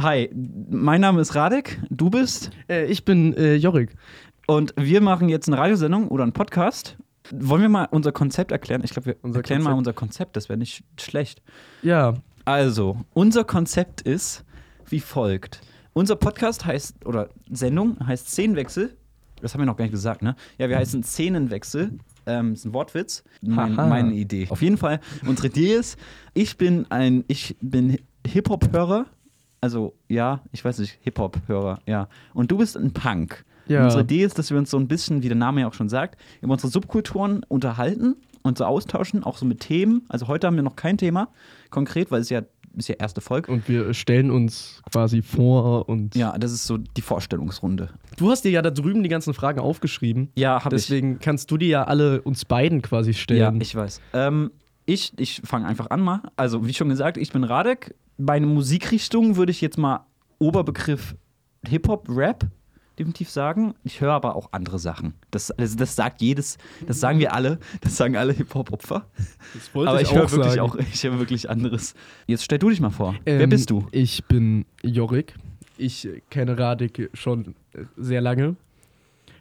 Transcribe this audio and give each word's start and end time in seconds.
Hi, 0.00 0.30
mein 0.70 1.00
Name 1.00 1.20
ist 1.20 1.34
Radek, 1.34 1.80
du 1.90 2.10
bist 2.10 2.50
Äh, 2.68 2.86
ich 2.86 3.04
bin 3.04 3.34
äh, 3.34 3.54
Jorik. 3.56 3.96
und 4.46 4.72
wir 4.76 5.00
machen 5.00 5.28
jetzt 5.28 5.48
eine 5.48 5.58
Radiosendung 5.58 6.08
oder 6.08 6.22
einen 6.22 6.32
Podcast. 6.32 6.96
Wollen 7.32 7.62
wir 7.62 7.68
mal 7.68 7.88
unser 7.90 8.12
Konzept 8.12 8.50
erklären? 8.50 8.82
Ich 8.84 8.90
glaube, 8.92 9.06
wir 9.06 9.16
Unser 9.22 9.40
erklären 9.40 9.62
mal 9.62 9.70
Konzept. 9.70 9.78
unser 9.78 9.92
Konzept, 9.92 10.36
das 10.36 10.48
wäre 10.48 10.58
nicht 10.58 10.84
schlecht. 10.98 11.42
Ja, 11.82 12.14
Also, 12.44 12.96
unser 13.12 13.44
Konzept 13.44 14.00
ist 14.00 14.44
wie 14.88 15.00
folgt. 15.00 15.60
Unser 15.92 16.16
Podcast 16.16 16.64
heißt, 16.64 17.04
oder 17.06 17.28
Sendung 17.50 17.96
heißt 18.06 18.28
Szenenwechsel. 18.30 18.96
Das 19.42 19.54
haben 19.54 19.60
wir 19.60 19.66
noch 19.66 19.76
gar 19.76 19.84
nicht 19.84 19.92
gesagt, 19.92 20.22
ne? 20.22 20.34
Ja, 20.58 20.68
wir 20.68 20.76
heißen 20.76 21.02
Szenenwechsel. 21.02 21.98
Ähm, 22.26 22.52
ist 22.52 22.64
ein 22.64 22.72
Wortwitz. 22.74 23.22
Mein, 23.42 23.74
meine 23.74 24.14
Idee. 24.14 24.46
Auf 24.50 24.62
jeden 24.62 24.76
Fall, 24.76 25.00
unsere 25.26 25.48
Idee 25.48 25.74
ist, 25.74 25.98
ich 26.34 26.56
bin 26.58 26.86
ein, 26.90 27.24
ich 27.28 27.56
bin 27.60 27.98
Hip-Hop-Hörer. 28.26 29.06
Also, 29.60 29.94
ja, 30.08 30.40
ich 30.52 30.64
weiß 30.64 30.78
nicht, 30.78 30.98
Hip-Hop-Hörer, 31.02 31.80
ja. 31.86 32.08
Und 32.34 32.50
du 32.50 32.58
bist 32.58 32.76
ein 32.76 32.92
Punk. 32.92 33.44
Ja. 33.66 33.84
Unsere 33.84 34.02
Idee 34.02 34.24
ist, 34.24 34.38
dass 34.38 34.50
wir 34.50 34.58
uns 34.58 34.70
so 34.70 34.78
ein 34.78 34.88
bisschen, 34.88 35.22
wie 35.22 35.28
der 35.28 35.36
Name 35.36 35.60
ja 35.60 35.68
auch 35.68 35.74
schon 35.74 35.88
sagt, 35.88 36.18
über 36.40 36.52
unsere 36.54 36.70
Subkulturen 36.72 37.44
unterhalten 37.48 38.16
und 38.42 38.58
so 38.58 38.64
austauschen, 38.64 39.22
auch 39.22 39.36
so 39.36 39.44
mit 39.46 39.60
Themen. 39.60 40.02
Also 40.08 40.28
heute 40.28 40.46
haben 40.46 40.56
wir 40.56 40.62
noch 40.62 40.76
kein 40.76 40.96
Thema 40.98 41.28
konkret, 41.70 42.10
weil 42.10 42.20
es 42.20 42.30
ja 42.30 42.42
ist 42.76 42.88
ja 42.88 42.94
erste 42.96 43.20
Folge. 43.20 43.50
und 43.50 43.68
wir 43.68 43.92
stellen 43.94 44.30
uns 44.30 44.80
quasi 44.92 45.22
vor 45.22 45.88
und. 45.88 46.14
Ja, 46.14 46.38
das 46.38 46.52
ist 46.52 46.66
so 46.66 46.76
die 46.78 47.00
Vorstellungsrunde. 47.02 47.88
Du 48.16 48.30
hast 48.30 48.42
dir 48.44 48.50
ja 48.52 48.62
da 48.62 48.70
drüben 48.70 49.02
die 49.02 49.08
ganzen 49.08 49.34
Fragen 49.34 49.58
aufgeschrieben. 49.58 50.30
Ja, 50.36 50.64
habe 50.64 50.76
ich. 50.76 50.82
Deswegen 50.82 51.18
kannst 51.18 51.50
du 51.50 51.56
die 51.56 51.66
ja 51.68 51.82
alle 51.84 52.22
uns 52.22 52.44
beiden 52.44 52.80
quasi 52.80 53.10
Ja, 53.10 53.16
stellen. 53.16 53.60
ich 53.60 53.74
weiß. 53.74 54.00
Ähm, 54.14 54.52
ich 54.86 55.12
ich 55.18 55.42
fange 55.44 55.66
einfach 55.66 55.90
an 55.90 56.00
mal. 56.00 56.22
Also, 56.36 56.64
wie 56.64 56.72
schon 56.72 56.88
gesagt, 56.88 57.16
ich 57.18 57.32
bin 57.32 57.42
Radek. 57.44 57.94
Bei 58.20 58.38
Musikrichtung 58.40 59.36
würde 59.36 59.50
ich 59.50 59.60
jetzt 59.60 59.78
mal 59.78 60.06
Oberbegriff 60.38 61.16
Hip-Hop, 61.66 62.08
Rap 62.08 62.46
definitiv 63.00 63.30
sagen. 63.30 63.74
Ich 63.82 64.02
höre 64.02 64.12
aber 64.12 64.36
auch 64.36 64.50
andere 64.52 64.78
Sachen. 64.78 65.14
Das, 65.30 65.52
das, 65.56 65.74
das 65.74 65.96
sagt 65.96 66.20
jedes, 66.20 66.58
das 66.86 67.00
sagen 67.00 67.18
wir 67.18 67.32
alle, 67.32 67.58
das 67.80 67.96
sagen 67.96 68.14
alle 68.14 68.32
Hip-Hop-Opfer. 68.34 69.06
das 69.54 69.74
wollte 69.74 69.90
Aber 69.90 70.02
ich 70.02 70.14
höre 70.14 70.30
wirklich 70.30 70.60
auch, 70.60 70.76
ich 70.76 71.02
höre 71.02 71.18
wirklich 71.18 71.48
anderes. 71.48 71.94
Jetzt 72.26 72.44
stell 72.44 72.58
du 72.58 72.68
dich 72.68 72.80
mal 72.80 72.90
vor. 72.90 73.14
Ähm, 73.24 73.38
Wer 73.38 73.46
bist 73.46 73.70
du? 73.70 73.86
Ich 73.90 74.24
bin 74.26 74.66
Jorik. 74.82 75.34
Ich 75.78 76.06
kenne 76.28 76.58
Radek 76.58 77.08
schon 77.14 77.54
sehr 77.96 78.20
lange. 78.20 78.56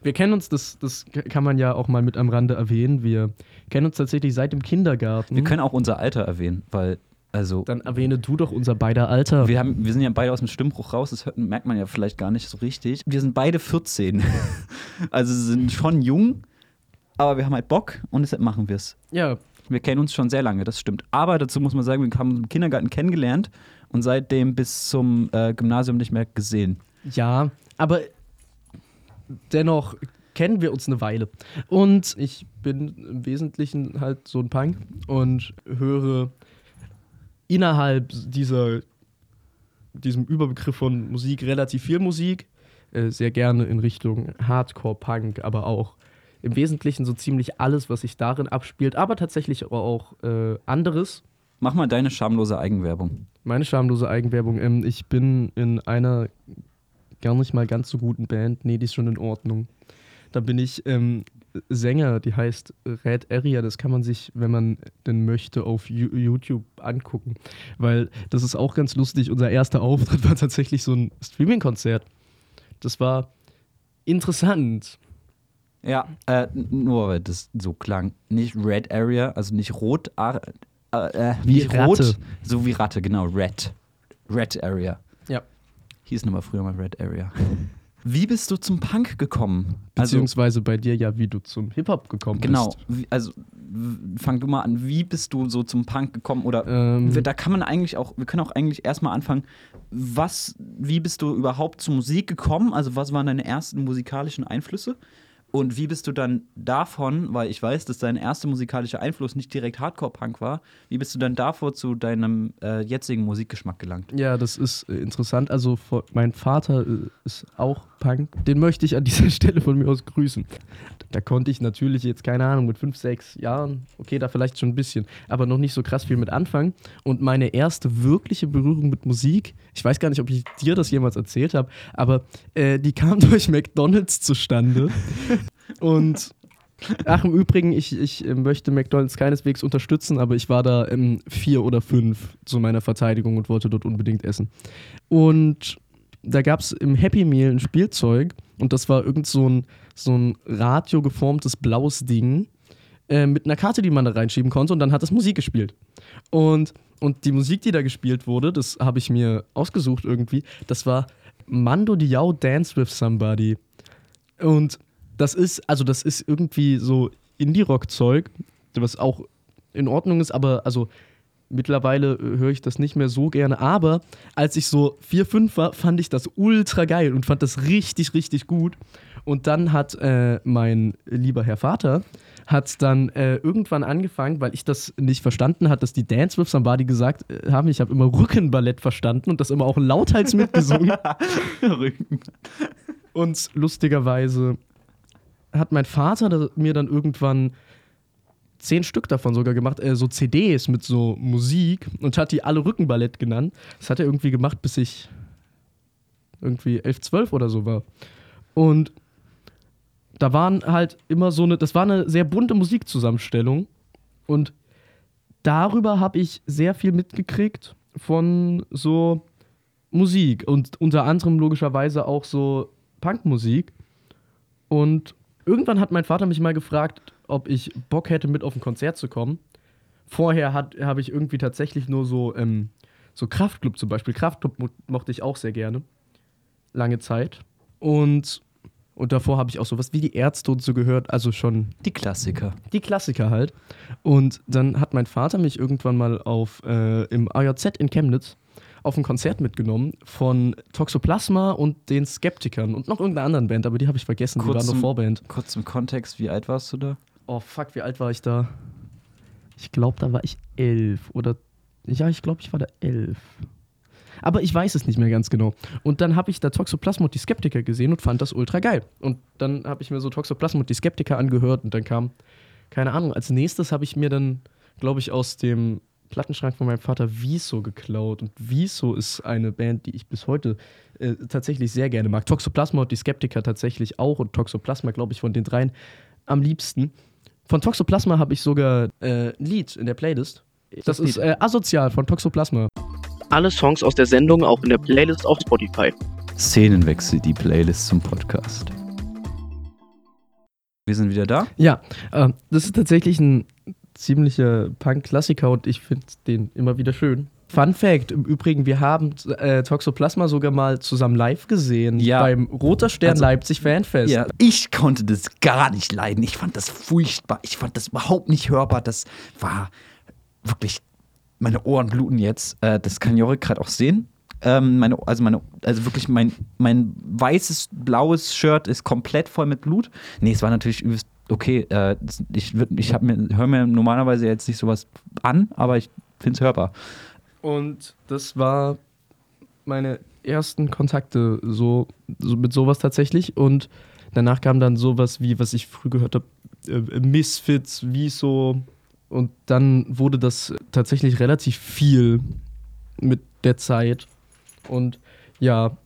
Wir 0.04 0.14
kennen 0.14 0.32
uns, 0.32 0.48
das, 0.48 0.78
das 0.80 1.06
kann 1.12 1.44
man 1.44 1.58
ja 1.58 1.74
auch 1.74 1.90
mal 1.90 2.02
mit 2.02 2.16
am 2.16 2.30
Rande 2.30 2.54
erwähnen. 2.54 3.04
Wir 3.04 3.32
kennen 3.70 3.88
uns 3.88 3.98
tatsächlich 3.98 4.34
seit 4.34 4.54
dem 4.54 4.64
Kindergarten. 4.64 5.36
Wir 5.36 5.44
können 5.44 5.60
auch 5.60 5.74
unser 5.74 6.00
Alter 6.00 6.22
erwähnen, 6.22 6.64
weil, 6.72 6.98
also, 7.32 7.64
Dann 7.64 7.82
erwähne 7.82 8.18
du 8.18 8.38
doch 8.38 8.52
unser 8.52 8.74
beider 8.74 9.10
Alter. 9.10 9.48
wir, 9.48 9.60
haben, 9.60 9.86
wir 9.86 9.94
sind 9.94 10.02
ja 10.02 10.10
beide 10.10 10.32
aus 10.32 10.40
dem 10.40 10.48
Stimmbruch 10.48 10.94
raus, 10.94 11.12
das 11.12 11.26
hört, 11.26 11.38
merkt 11.38 11.68
man 11.68 11.78
ja 11.78 11.86
vielleicht 11.86 12.18
gar 12.18 12.32
nicht 12.32 12.50
so 12.50 12.58
richtig. 12.58 13.04
Wir 13.06 13.22
sind 13.22 13.34
beide 13.34 13.60
14. 13.60 14.24
also 15.12 15.34
sind 15.34 15.72
schon 15.72 16.02
jung, 16.02 16.44
aber 17.18 17.38
wir 17.38 17.46
haben 17.46 17.54
halt 17.54 17.68
Bock 17.68 18.02
und 18.10 18.24
deshalb 18.24 18.42
machen 18.42 18.68
wir 18.68 18.78
es. 18.78 18.98
ja, 19.12 19.38
Wir 19.68 19.80
kennen 19.80 20.00
uns 20.00 20.14
schon 20.14 20.30
sehr 20.32 20.42
lange, 20.42 20.64
das 20.64 20.80
stimmt. 20.80 21.04
Aber 21.12 21.38
dazu 21.38 21.60
muss 21.60 21.76
man 21.76 21.84
sagen, 21.84 22.04
wir 22.04 22.18
haben 22.18 22.32
uns 22.32 22.40
im 22.40 22.50
Kindergarten 22.50 22.90
kennengelernt 22.90 23.52
und 23.90 24.02
seitdem 24.02 24.56
bis 24.56 24.90
zum 24.90 25.30
äh, 25.32 25.54
Gymnasium 25.54 25.98
nicht 25.98 26.12
mehr 26.12 26.26
gesehen. 26.26 26.80
Ja, 27.12 27.52
aber 27.78 28.02
dennoch 29.54 29.96
kennen 30.34 30.62
wir 30.62 30.72
uns 30.72 30.88
eine 30.88 31.02
Weile. 31.02 31.30
Und 31.68 32.16
ich 32.18 32.48
bin 32.64 32.96
im 32.98 33.26
Wesentlichen 33.26 34.00
halt 34.00 34.28
so 34.28 34.40
ein 34.40 34.50
Punk 34.50 34.78
und 35.08 35.54
höre 35.66 36.32
innerhalb 37.50 38.14
dieser, 38.14 38.80
diesem 39.94 40.24
Überbegriff 40.24 40.78
von 40.78 41.12
Musik 41.12 41.44
relativ 41.44 41.84
viel 41.84 42.00
Musik. 42.00 42.48
Äh, 42.92 43.10
sehr 43.10 43.32
gerne 43.32 43.66
in 43.66 43.80
Richtung 43.80 44.34
Hardcore-Punk, 44.42 45.44
aber 45.44 45.68
auch 45.68 45.96
im 46.42 46.56
Wesentlichen 46.56 47.06
so 47.06 47.12
ziemlich 47.14 47.60
alles, 47.60 47.90
was 47.90 48.02
sich 48.02 48.16
darin 48.16 48.48
abspielt, 48.48 48.96
aber 48.96 49.18
tatsächlich 49.18 49.70
auch 49.72 50.14
äh, 50.24 50.58
anderes. 50.66 51.24
Mach 51.60 51.74
mal 51.74 51.88
deine 51.88 52.10
schamlose 52.10 52.58
Eigenwerbung. 52.58 53.28
Meine 53.44 53.66
schamlose 53.66 54.10
Eigenwerbung. 54.10 54.60
Ähm, 54.60 54.84
ich 54.86 55.08
bin 55.08 55.52
in 55.56 55.80
einer 55.82 56.30
gar 57.22 57.36
nicht 57.36 57.54
mal 57.54 57.68
ganz 57.68 57.90
so 57.90 57.98
guten 57.98 58.28
Band. 58.28 58.64
Nee, 58.64 58.78
die 58.78 58.86
ist 58.86 58.94
schon 58.94 59.08
in 59.08 59.18
Ordnung. 59.18 59.68
Da 60.32 60.40
bin 60.40 60.58
ich 60.58 60.86
ähm, 60.86 61.26
Sänger, 61.70 62.20
die 62.20 62.34
heißt 62.34 62.74
Red 63.06 63.32
Area. 63.32 63.62
Das 63.62 63.78
kann 63.78 63.92
man 63.92 64.04
sich, 64.04 64.32
wenn 64.34 64.52
man 64.52 64.78
denn 65.06 65.26
möchte, 65.26 65.64
auf 65.64 65.90
YouTube 65.90 66.64
angucken. 66.80 67.36
Weil 67.78 68.10
das 68.30 68.44
ist 68.44 68.56
auch 68.56 68.76
ganz 68.76 68.96
lustig. 68.96 69.32
Unser 69.32 69.50
erster 69.50 69.82
Auftritt 69.82 70.24
war 70.28 70.36
tatsächlich 70.36 70.84
so 70.84 70.94
ein 70.94 71.12
Streaming-Konzert. 71.22 72.06
Das 72.80 73.00
war 73.00 73.32
interessant. 74.06 75.00
Ja, 75.82 76.08
äh, 76.26 76.48
nur 76.54 77.08
weil 77.08 77.20
das 77.20 77.50
so 77.54 77.74
klang. 77.74 78.14
Nicht 78.30 78.56
Red 78.56 78.92
Area, 78.92 79.32
also 79.32 79.56
nicht 79.56 79.74
rot, 79.74 80.12
äh, 80.18 80.40
äh, 80.92 81.36
Wie 81.44 81.54
nicht 81.54 81.74
Ratte. 81.74 81.86
rot, 81.86 82.18
so 82.44 82.66
wie 82.66 82.72
Ratte, 82.72 83.02
genau, 83.02 83.26
Red. 83.26 83.74
Red 84.30 84.62
Area. 84.64 85.00
Ja. 85.28 85.42
Hieß 86.04 86.26
nochmal 86.26 86.42
früher 86.42 86.64
mal 86.64 86.74
Red 86.74 87.00
Area. 87.00 87.32
Wie 88.12 88.26
bist 88.26 88.50
du 88.50 88.58
zum 88.58 88.80
Punk 88.80 89.18
gekommen? 89.18 89.76
Also, 89.96 90.16
Beziehungsweise 90.16 90.62
bei 90.62 90.78
dir 90.78 90.96
ja, 90.96 91.18
wie 91.18 91.28
du 91.28 91.40
zum 91.40 91.70
Hip-Hop 91.72 92.10
gekommen 92.10 92.42
genau, 92.42 92.66
bist. 92.68 92.78
wie, 92.88 93.08
also 93.10 93.32
fang 94.18 94.40
du 94.40 94.48
mal 94.48 94.62
an, 94.62 94.86
wie 94.88 95.04
bist 95.04 95.32
du 95.34 95.48
so 95.50 95.62
zum 95.64 95.86
Punk 95.86 96.14
gekommen? 96.14 96.44
Oder 96.44 96.66
Ähm, 96.68 97.14
wir- 97.14 97.22
da 97.22 97.34
kann 97.34 97.52
man 97.52 97.62
eigentlich 97.62 97.98
auch, 97.98 98.14
wir 98.18 98.26
können 98.26 98.42
auch 98.42 98.52
eigentlich 98.52 98.84
erstmal 98.86 99.14
anfangen, 99.14 99.44
was, 99.92 100.56
wie 100.58 101.00
bist 101.00 101.22
du 101.22 101.36
überhaupt 101.36 101.82
zur 101.82 101.96
Musik 101.96 102.28
gekommen? 102.28 102.74
Also 102.74 102.96
was 102.96 103.12
waren 103.12 103.28
deine 103.28 103.46
ersten 103.46 103.84
musikalischen 103.84 104.44
Einflüsse? 104.44 104.96
Und 105.52 105.78
wie 105.78 105.88
bist 105.88 106.06
du 106.06 106.12
dann 106.12 106.44
davon, 106.56 107.34
weil 107.34 107.50
ich 107.50 107.62
weiß, 107.62 107.86
dass 107.86 107.98
dein 107.98 108.18
erster 108.18 108.48
musikalischer 108.48 109.02
Einfluss 109.02 109.36
nicht 109.36 109.52
direkt 109.52 109.80
Hardcore-Punk 109.80 110.42
war, 110.42 110.62
wie 110.90 111.00
bist 111.00 111.14
du 111.16 111.20
dann 111.20 111.34
davor 111.34 111.74
zu 111.74 111.96
deinem 111.96 112.54
äh, 112.62 112.82
jetzigen 112.82 113.24
Musikgeschmack 113.24 113.80
gelangt? 113.80 114.14
Ja, 114.16 114.38
das 114.38 114.58
ist 114.58 114.84
äh, 114.90 114.98
interessant. 114.98 115.50
Also 115.50 115.78
mein 116.14 116.34
Vater 116.34 116.86
äh, 116.86 117.08
ist 117.26 117.48
auch 117.58 117.88
Punk. 118.00 118.30
Den 118.46 118.60
möchte 118.60 118.86
ich 118.86 118.96
an 118.96 119.04
dieser 119.06 119.30
Stelle 119.30 119.62
von 119.62 119.78
mir 119.78 119.88
aus 119.88 120.06
grüßen. 120.06 120.46
Da 121.12 121.22
konnte 121.22 121.50
ich 121.50 121.60
natürlich 121.60 122.04
jetzt, 122.04 122.24
keine 122.24 122.46
Ahnung, 122.46 122.68
mit 122.68 122.78
fünf, 122.78 122.96
sechs 122.96 123.36
Jahren, 123.36 123.86
okay, 123.98 124.20
da 124.20 124.28
vielleicht 124.28 124.60
schon 124.60 124.70
ein 124.70 124.76
bisschen, 124.76 125.06
aber 125.28 125.46
noch 125.46 125.58
nicht 125.58 125.74
so 125.74 125.82
krass 125.82 126.06
viel 126.06 126.18
mit 126.18 126.30
anfangen. 126.30 126.74
Und 127.04 127.22
meine 127.22 127.48
erste 127.48 128.04
wirkliche 128.04 128.48
Berührung 128.48 128.90
mit 128.90 129.06
Musik, 129.06 129.56
ich 129.74 129.84
weiß 129.84 130.00
gar 130.00 130.10
nicht, 130.10 130.20
ob 130.20 130.30
ich 130.30 130.44
dir 130.62 130.76
das 130.76 130.92
jemals 130.92 131.16
erzählt 131.16 131.54
habe, 131.54 131.70
aber 131.94 132.26
äh, 132.54 132.80
die 132.80 132.94
kam 132.94 133.20
durch 133.20 133.50
McDonalds 133.50 134.22
zustande. 134.22 134.90
Und 135.80 136.32
Ach, 137.06 137.26
im 137.26 137.34
Übrigen, 137.34 137.72
ich, 137.74 137.98
ich 137.98 138.26
äh, 138.26 138.36
möchte 138.36 138.72
McDonalds 138.72 139.18
keineswegs 139.18 139.64
unterstützen, 139.64 140.18
aber 140.18 140.36
ich 140.36 140.50
war 140.50 140.64
da 140.64 140.88
ähm, 140.88 141.20
vier 141.28 141.64
oder 141.64 141.82
fünf 141.82 142.38
zu 142.46 142.60
meiner 142.60 142.82
Verteidigung 142.82 143.38
und 143.38 143.50
wollte 143.50 143.70
dort 143.70 143.86
unbedingt 143.86 144.24
essen. 144.24 144.50
Und 145.10 145.78
da 146.24 146.42
gab 146.42 146.60
es 146.60 146.72
im 146.72 146.96
Happy 146.96 147.26
Meal 147.26 147.52
ein 147.52 147.60
Spielzeug 147.60 148.34
und 148.60 148.74
das 148.74 148.90
war 148.90 149.06
irgend 149.06 149.28
so 149.28 149.48
ein, 149.48 149.66
so 149.96 150.18
ein 150.18 150.38
radiogeformtes 150.46 151.58
blaues 151.58 152.00
Ding 152.06 152.48
äh, 153.08 153.26
mit 153.26 153.46
einer 153.46 153.56
Karte, 153.56 153.82
die 153.82 153.90
man 153.90 154.06
da 154.06 154.12
reinschieben 154.12 154.52
konnte 154.52 154.74
und 154.74 154.80
dann 154.80 154.92
hat 154.92 155.04
es 155.04 155.12
Musik 155.12 155.36
gespielt. 155.36 155.74
Und, 156.30 156.74
und 157.00 157.26
die 157.26 157.32
Musik, 157.32 157.62
die 157.62 157.72
da 157.72 157.82
gespielt 157.82 158.28
wurde, 158.28 158.52
das 158.52 158.78
habe 158.80 159.00
ich 159.00 159.10
mir 159.10 159.46
ausgesucht 159.54 160.06
irgendwie, 160.06 160.44
das 160.68 160.86
war 160.86 161.08
Mando 161.46 161.96
Diao 161.96 162.34
Dance 162.34 162.76
with 162.76 162.96
Somebody. 162.96 163.58
Und 164.40 164.80
das 165.18 165.34
ist, 165.34 165.68
also 165.70 165.84
das 165.84 166.04
ist 166.04 166.24
irgendwie 166.28 166.78
so 166.78 167.10
Indie-Rock-Zeug, 167.38 168.30
was 168.76 168.96
auch 168.98 169.22
in 169.74 169.88
Ordnung 169.88 170.22
ist, 170.22 170.32
aber 170.32 170.66
also 170.66 170.88
mittlerweile 171.50 172.14
äh, 172.14 172.38
höre 172.38 172.52
ich 172.52 172.62
das 172.62 172.80
nicht 172.80 172.96
mehr 172.96 173.10
so 173.10 173.30
gerne. 173.30 173.60
Aber 173.60 174.02
als 174.36 174.56
ich 174.56 174.68
so 174.68 174.98
4, 175.02 175.26
5 175.26 175.58
war, 175.58 175.74
fand 175.74 176.00
ich 176.00 176.10
das 176.10 176.30
ultra 176.36 176.86
geil 176.86 177.14
und 177.14 177.26
fand 177.26 177.42
das 177.42 177.64
richtig, 177.64 178.14
richtig 178.14 178.48
gut. 178.48 178.78
Und 179.26 179.48
dann 179.48 179.74
hat 179.74 179.96
äh, 179.96 180.40
mein 180.44 180.94
lieber 181.06 181.44
Herr 181.44 181.58
Vater 181.58 182.04
hat 182.48 182.82
dann 182.82 183.10
äh, 183.10 183.36
irgendwann 183.36 183.84
angefangen, 183.84 184.42
weil 184.42 184.56
ich 184.56 184.66
das 184.66 184.92
nicht 184.98 185.22
verstanden 185.22 185.70
hat, 185.70 185.84
dass 185.84 185.94
die 185.94 186.08
Dance 186.08 186.36
with 186.42 186.50
Somebody 186.50 186.84
gesagt 186.84 187.32
äh, 187.32 187.52
haben, 187.52 187.68
ich 187.68 187.80
habe 187.80 187.92
immer 187.92 188.06
Rückenballett 188.06 188.82
verstanden 188.82 189.30
und 189.30 189.40
das 189.40 189.52
immer 189.52 189.66
auch 189.66 189.78
lauthals 189.78 190.34
mitgesungen. 190.34 190.92
Rücken. 191.62 192.20
Und 193.14 193.50
lustigerweise 193.54 194.58
hat 195.54 195.72
mein 195.72 195.86
Vater 195.86 196.50
mir 196.56 196.74
dann 196.74 196.88
irgendwann 196.88 197.52
zehn 198.60 198.84
Stück 198.84 199.08
davon 199.08 199.34
sogar 199.34 199.54
gemacht, 199.54 199.80
äh, 199.80 199.96
so 199.96 200.08
CDs 200.08 200.68
mit 200.68 200.84
so 200.84 201.16
Musik 201.20 201.88
und 202.02 202.18
hat 202.18 202.32
die 202.32 202.44
alle 202.44 202.64
Rückenballett 202.64 203.20
genannt. 203.20 203.54
Das 203.80 203.90
hat 203.90 204.00
er 204.00 204.06
irgendwie 204.06 204.32
gemacht, 204.32 204.62
bis 204.62 204.78
ich 204.78 205.10
irgendwie 206.42 206.80
11, 206.80 207.02
12 207.02 207.34
oder 207.34 207.50
so 207.50 207.66
war. 207.66 207.84
Und 208.54 208.92
da 210.20 210.34
waren 210.34 210.64
halt 210.64 210.98
immer 211.08 211.32
so 211.32 211.44
eine, 211.44 211.58
das 211.58 211.74
war 211.76 211.84
eine 211.84 212.10
sehr 212.10 212.26
bunte 212.26 212.54
Musikzusammenstellung 212.54 213.68
und 214.28 214.54
darüber 215.44 216.00
habe 216.00 216.20
ich 216.20 216.42
sehr 216.46 216.76
viel 216.76 216.92
mitgekriegt 216.92 217.76
von 217.96 218.66
so 218.70 219.26
Musik 219.92 220.44
und 220.48 220.80
unter 220.80 221.06
anderem 221.06 221.40
logischerweise 221.40 222.06
auch 222.06 222.24
so 222.24 222.70
Punkmusik. 223.02 223.74
Und 224.68 225.16
irgendwann 225.46 225.80
hat 225.80 225.92
mein 225.92 226.04
Vater 226.04 226.26
mich 226.26 226.40
mal 226.40 226.54
gefragt, 226.54 227.02
ob 227.30 227.48
ich 227.48 227.72
Bock 227.90 228.10
hätte, 228.10 228.28
mit 228.28 228.44
auf 228.44 228.56
ein 228.56 228.62
Konzert 228.62 228.98
zu 228.98 229.08
kommen. 229.08 229.40
Vorher 230.08 230.54
habe 230.54 231.02
ich 231.02 231.12
irgendwie 231.12 231.38
tatsächlich 231.38 231.88
nur 231.88 232.06
so, 232.06 232.36
ähm, 232.36 232.70
so 233.14 233.28
Kraftclub 233.28 233.78
zum 233.78 233.90
Beispiel. 233.90 234.14
Kraftclub 234.14 234.58
mo 234.58 234.70
mochte 234.88 235.12
ich 235.12 235.22
auch 235.22 235.38
sehr 235.38 235.52
gerne. 235.52 235.84
Lange 236.74 237.00
Zeit. 237.00 237.40
Und, 237.78 238.42
und 238.96 239.12
davor 239.12 239.38
habe 239.38 239.52
ich 239.52 239.60
auch 239.60 239.66
sowas 239.66 239.94
wie 239.94 240.02
die 240.02 240.14
Ärzte 240.14 240.52
und 240.52 240.64
so 240.64 240.74
gehört. 240.74 241.12
Also 241.12 241.32
schon. 241.32 241.70
Die 241.86 241.92
Klassiker. 241.92 242.56
Die 242.74 242.80
Klassiker 242.80 243.30
halt. 243.30 243.54
Und 244.02 244.42
dann 244.48 244.80
hat 244.80 244.94
mein 244.94 245.06
Vater 245.06 245.38
mich 245.38 245.60
irgendwann 245.60 245.96
mal 245.96 246.22
auf 246.22 246.62
äh, 246.66 247.04
im 247.06 247.30
AJZ 247.32 247.78
in 247.78 247.90
Chemnitz 247.90 248.36
auf 248.84 248.98
ein 248.98 249.04
Konzert 249.04 249.42
mitgenommen 249.42 249.94
von 250.04 250.56
Toxoplasma 250.74 251.52
und 251.52 251.90
den 251.90 252.06
Skeptikern 252.06 252.76
und 252.76 252.88
noch 252.88 253.00
irgendeiner 253.00 253.26
anderen 253.26 253.48
Band, 253.48 253.66
aber 253.66 253.78
die 253.78 253.88
habe 253.88 253.98
ich 253.98 254.06
vergessen, 254.06 254.42
Kurz 254.42 254.64
die 254.64 254.68
war 254.68 254.74
nur 254.74 254.82
Vorband. 254.82 255.22
Kurz 255.28 255.50
zum 255.50 255.66
Kontext, 255.66 256.20
wie 256.20 256.30
alt 256.30 256.48
warst 256.48 256.72
du 256.72 256.78
da? 256.78 256.98
Oh 257.30 257.40
fuck, 257.40 257.76
wie 257.76 257.84
alt 257.84 258.00
war 258.00 258.10
ich 258.10 258.24
da? 258.24 258.50
Ich 259.56 259.72
glaube, 259.72 260.00
da 260.00 260.12
war 260.12 260.24
ich 260.24 260.40
elf 260.56 261.12
oder. 261.14 261.36
Ja, 261.86 262.10
ich 262.10 262.24
glaube, 262.24 262.42
ich 262.42 262.52
war 262.52 262.60
da 262.60 262.66
elf. 262.80 263.20
Aber 264.24 264.42
ich 264.42 264.52
weiß 264.52 264.74
es 264.74 264.88
nicht 264.88 264.98
mehr 264.98 265.12
ganz 265.12 265.30
genau. 265.30 265.54
Und 265.84 266.02
dann 266.02 266.16
habe 266.16 266.32
ich 266.32 266.40
da 266.40 266.50
Toxoplasma 266.50 267.06
und 267.06 267.14
die 267.14 267.20
Skeptiker 267.20 267.62
gesehen 267.62 267.92
und 267.92 268.02
fand 268.02 268.20
das 268.20 268.34
ultra 268.34 268.60
geil. 268.60 268.82
Und 269.00 269.20
dann 269.38 269.66
habe 269.66 269.84
ich 269.84 269.92
mir 269.92 270.02
so 270.02 270.10
Toxoplasma 270.10 270.62
und 270.62 270.72
die 270.72 270.74
Skeptiker 270.74 271.20
angehört 271.20 271.64
und 271.64 271.72
dann 271.76 271.84
kam, 271.84 272.10
keine 272.72 272.94
Ahnung, 272.94 273.14
als 273.14 273.30
nächstes 273.30 273.72
habe 273.72 273.84
ich 273.84 273.96
mir 273.96 274.10
dann, 274.10 274.42
glaube 274.80 275.00
ich, 275.00 275.12
aus 275.12 275.38
dem 275.38 275.82
Plattenschrank 276.10 276.56
von 276.56 276.66
meinem 276.66 276.80
Vater 276.80 277.10
Wieso 277.12 277.62
geklaut. 277.62 278.24
Und 278.24 278.32
Wieso 278.40 278.96
ist 278.96 279.22
eine 279.22 279.52
Band, 279.52 279.86
die 279.86 279.96
ich 279.96 280.08
bis 280.08 280.26
heute 280.26 280.58
äh, 280.98 281.14
tatsächlich 281.28 281.72
sehr 281.72 281.92
gerne 281.92 282.10
mag. 282.10 282.26
Toxoplasma 282.26 282.82
und 282.82 282.92
die 282.92 282.96
Skeptiker 282.96 283.44
tatsächlich 283.44 284.00
auch 284.00 284.18
und 284.18 284.34
Toxoplasma, 284.34 284.90
glaube 284.90 285.14
ich, 285.14 285.22
von 285.22 285.32
den 285.32 285.44
dreien 285.44 285.72
am 286.26 286.42
liebsten. 286.42 286.92
Von 287.50 287.62
Toxoplasma 287.62 288.20
habe 288.20 288.34
ich 288.34 288.42
sogar 288.42 288.90
äh, 289.00 289.30
ein 289.30 289.34
Lied 289.40 289.76
in 289.76 289.88
der 289.88 289.96
Playlist. 289.96 290.44
Das, 290.86 291.00
Lied. 291.00 291.10
ist 291.10 291.18
äh, 291.18 291.36
Asozial 291.40 291.90
von 291.90 292.06
Toxoplasma. 292.06 292.68
Alle 293.32 293.50
Songs 293.50 293.82
aus 293.82 293.96
der 293.96 294.06
Sendung 294.06 294.44
auch 294.44 294.62
in 294.62 294.70
der 294.70 294.78
Playlist 294.78 295.26
auf 295.26 295.40
Spotify. 295.42 295.92
Szenenwechsel, 296.38 297.20
die 297.20 297.34
Playlist 297.34 297.88
zum 297.88 298.02
Podcast. 298.02 298.70
Wir 300.86 300.96
sind 300.96 301.10
wieder 301.10 301.26
da. 301.26 301.48
Ja, 301.58 301.82
äh, 302.12 302.30
das 302.52 302.66
ist 302.66 302.76
tatsächlich 302.76 303.20
ein 303.20 303.46
ziemlicher 303.96 304.70
Punk-Klassiker 304.78 305.50
und 305.50 305.66
ich 305.66 305.82
finde 305.82 306.06
den 306.28 306.52
immer 306.54 306.78
wieder 306.78 306.94
schön. 306.94 307.30
Fun 307.52 307.74
Fact: 307.74 308.12
Im 308.12 308.24
Übrigen, 308.26 308.66
wir 308.66 308.80
haben 308.80 309.10
äh, 309.40 309.64
Toxoplasma 309.64 310.28
sogar 310.28 310.52
mal 310.52 310.80
zusammen 310.80 311.16
live 311.16 311.48
gesehen 311.48 312.00
Ja. 312.00 312.22
beim 312.22 312.46
Roter 312.46 312.90
Stern 312.90 313.12
Also- 313.12 313.24
Leipzig 313.24 313.62
Fanfest. 313.62 314.14
Ja, 314.14 314.28
ich 314.38 314.70
konnte 314.72 315.04
das 315.04 315.40
gar 315.42 315.72
nicht 315.72 315.92
leiden. 315.92 316.24
Ich 316.24 316.38
fand 316.38 316.56
das 316.56 316.70
furchtbar. 316.70 317.40
Ich 317.42 317.58
fand 317.58 317.76
das 317.76 317.88
überhaupt 317.90 318.30
nicht 318.30 318.50
hörbar. 318.50 318.82
Das 318.82 319.06
war 319.40 319.70
wirklich. 320.44 320.80
Meine 321.40 321.64
Ohren 321.64 321.88
bluten 321.88 322.18
jetzt. 322.20 322.58
Äh, 322.62 322.80
das 322.80 323.00
kann 323.00 323.18
Jorik 323.18 323.42
gerade 323.42 323.62
auch 323.62 323.68
sehen. 323.70 324.08
Ähm, 324.42 324.78
meine, 324.80 324.98
also, 325.08 325.24
meine, 325.24 325.42
also 325.66 325.86
wirklich 325.86 326.08
mein, 326.08 326.32
mein 326.58 326.94
weißes, 327.02 327.70
blaues 327.72 328.36
Shirt 328.36 328.68
ist 328.68 328.84
komplett 328.84 329.28
voll 329.28 329.46
mit 329.48 329.62
Blut. 329.62 329.90
Nee, 330.22 330.32
es 330.34 330.42
war 330.42 330.50
natürlich 330.50 330.82
übelst 330.82 331.08
okay. 331.30 331.62
Äh, 331.70 331.96
ich 332.34 332.52
würd- 332.54 332.68
ich 332.78 332.94
mir, 333.02 333.28
höre 333.36 333.48
mir 333.48 333.66
normalerweise 333.68 334.28
jetzt 334.28 334.48
nicht 334.48 334.58
sowas 334.58 334.88
an, 335.24 335.50
aber 335.56 335.78
ich 335.78 335.90
finde 336.20 336.38
es 336.38 336.42
hörbar. 336.42 336.72
Und 337.42 337.96
das 338.08 338.38
war 338.38 338.78
meine 339.66 340.00
ersten 340.24 340.70
Kontakte 340.70 341.40
so, 341.42 341.88
so 342.20 342.36
mit 342.36 342.54
sowas 342.54 342.80
tatsächlich. 342.80 343.38
Und 343.38 343.70
danach 344.14 344.42
kam 344.42 344.60
dann 344.60 344.76
sowas 344.78 345.22
wie, 345.22 345.40
was 345.40 345.54
ich 345.54 345.68
früh 345.68 345.90
gehört 345.90 346.16
habe, 346.16 346.26
äh, 346.68 347.00
Misfits, 347.00 347.84
Wieso. 347.88 348.62
Und 349.10 349.32
dann 349.48 349.86
wurde 349.90 350.20
das 350.20 350.54
tatsächlich 350.72 351.20
relativ 351.20 351.58
viel 351.58 352.20
mit 353.02 353.22
der 353.44 353.58
Zeit. 353.58 354.06
Und 354.68 355.00
ja, 355.40 355.78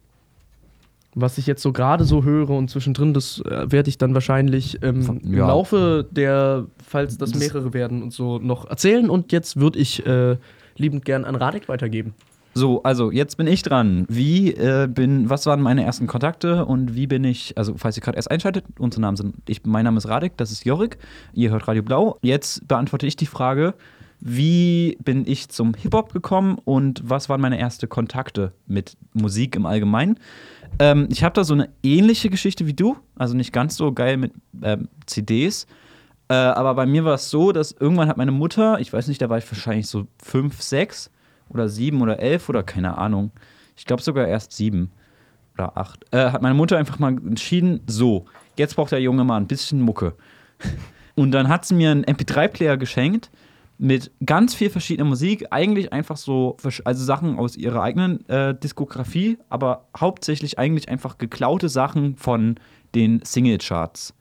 was 1.16 1.38
ich 1.38 1.46
jetzt 1.46 1.62
so 1.62 1.72
gerade 1.72 2.04
so 2.06 2.24
höre 2.24 2.50
und 2.50 2.70
zwischendrin, 2.70 3.14
das 3.14 3.40
äh, 3.42 3.72
werde 3.72 3.88
ich 3.90 3.98
dann 4.00 4.14
wahrscheinlich 4.16 4.80
ähm, 4.82 5.22
im 5.24 5.34
ja. 5.36 5.48
Laufe 5.48 6.06
der, 6.10 6.66
falls 6.86 7.18
das 7.18 7.32
Das- 7.32 7.40
mehrere 7.40 7.74
werden 7.74 8.02
und 8.02 8.12
so, 8.12 8.40
noch 8.40 8.66
erzählen. 8.70 9.10
Und 9.10 9.32
jetzt 9.32 9.58
würde 9.58 9.80
ich 9.80 10.06
äh, 10.06 10.38
liebend 10.78 11.06
gern 11.06 11.26
an 11.26 11.36
Radek 11.36 11.70
weitergeben. 11.70 12.14
So, 12.56 12.84
also 12.84 13.12
jetzt 13.12 13.38
bin 13.38 13.48
ich 13.48 13.64
dran. 13.64 14.06
Wie 14.10 14.54
äh, 14.54 14.88
bin, 14.88 15.30
was 15.30 15.46
waren 15.48 15.62
meine 15.62 15.84
ersten 15.84 16.06
Kontakte 16.06 16.66
und 16.66 16.96
wie 16.96 17.08
bin 17.08 17.24
ich, 17.24 17.58
also 17.58 17.74
falls 17.78 17.98
ihr 17.98 18.04
gerade 18.04 18.16
erst 18.16 18.30
einschaltet, 18.30 18.66
unsere 18.78 19.02
Namen 19.02 19.18
sind, 19.18 19.36
ich, 19.48 19.66
mein 19.66 19.86
Name 19.86 19.98
ist 19.98 20.08
Radek, 20.08 20.38
das 20.38 20.52
ist 20.52 20.64
Jorik, 20.64 20.98
ihr 21.34 21.50
hört 21.50 21.68
Radio 21.68 21.82
Blau. 21.82 22.20
Jetzt 22.22 22.68
beantworte 22.68 23.08
ich 23.08 23.16
die 23.16 23.26
Frage, 23.26 23.74
wie 24.20 24.98
bin 25.04 25.28
ich 25.28 25.50
zum 25.50 25.74
Hip-Hop 25.74 26.14
gekommen 26.14 26.60
und 26.64 27.02
was 27.04 27.28
waren 27.28 27.42
meine 27.42 27.58
ersten 27.58 27.90
Kontakte 27.90 28.54
mit 28.68 28.96
Musik 29.14 29.56
im 29.56 29.66
Allgemeinen? 29.66 30.20
Ähm, 30.80 31.08
ich 31.12 31.24
habe 31.24 31.34
da 31.34 31.44
so 31.44 31.54
eine 31.56 31.70
ähnliche 31.82 32.30
Geschichte 32.30 32.68
wie 32.68 32.74
du, 32.74 32.96
also 33.16 33.36
nicht 33.36 33.52
ganz 33.52 33.76
so 33.76 33.92
geil 33.92 34.18
mit 34.18 34.32
ähm, 34.62 34.90
CDs. 35.08 35.66
Äh, 36.30 36.34
aber 36.34 36.74
bei 36.76 36.86
mir 36.86 37.06
war 37.06 37.16
es 37.16 37.30
so, 37.30 37.52
dass 37.52 37.72
irgendwann 37.72 38.08
hat 38.08 38.18
meine 38.18 38.32
Mutter, 38.32 38.80
ich 38.80 38.92
weiß 38.92 39.08
nicht, 39.08 39.22
da 39.22 39.30
war 39.30 39.38
ich 39.38 39.52
wahrscheinlich 39.52 39.88
so 39.88 40.08
fünf, 40.22 40.62
sechs 40.62 41.12
oder 41.50 41.70
sieben 41.70 42.02
oder 42.02 42.20
elf 42.20 42.50
oder 42.50 42.64
keine 42.64 42.98
Ahnung. 42.98 43.32
Ich 43.76 43.86
glaube 43.86 44.02
sogar 44.02 44.28
erst 44.28 44.52
sieben 44.54 44.92
oder 45.56 45.78
acht. 45.78 46.06
Äh, 46.12 46.32
hat 46.32 46.42
meine 46.42 46.56
Mutter 46.56 46.78
einfach 46.78 47.00
mal 47.00 47.12
entschieden, 47.12 47.82
so, 47.88 48.26
jetzt 48.58 48.76
braucht 48.76 48.92
der 48.92 49.02
Junge 49.02 49.24
mal 49.24 49.38
ein 49.38 49.48
bisschen 49.48 49.82
Mucke. 49.82 50.16
Und 51.16 51.32
dann 51.32 51.48
hat 51.48 51.66
sie 51.66 51.76
mir 51.76 51.92
einen 51.92 52.06
MP3-Player 52.06 52.78
geschenkt 52.78 53.30
mit 53.78 54.12
ganz 54.26 54.56
viel 54.56 54.70
verschiedener 54.70 55.08
Musik. 55.08 55.48
Eigentlich 55.52 55.94
einfach 55.94 56.18
so, 56.18 56.58
also 56.86 57.04
Sachen 57.04 57.38
aus 57.38 57.56
ihrer 57.56 57.84
eigenen 57.84 58.28
äh, 58.30 58.56
Diskografie, 58.56 59.38
aber 59.50 59.88
hauptsächlich 59.96 60.58
eigentlich 60.58 60.90
einfach 60.90 61.18
geklaute 61.18 61.70
Sachen 61.70 62.16
von 62.16 62.56
den 62.96 63.22
Singlecharts. 63.24 64.14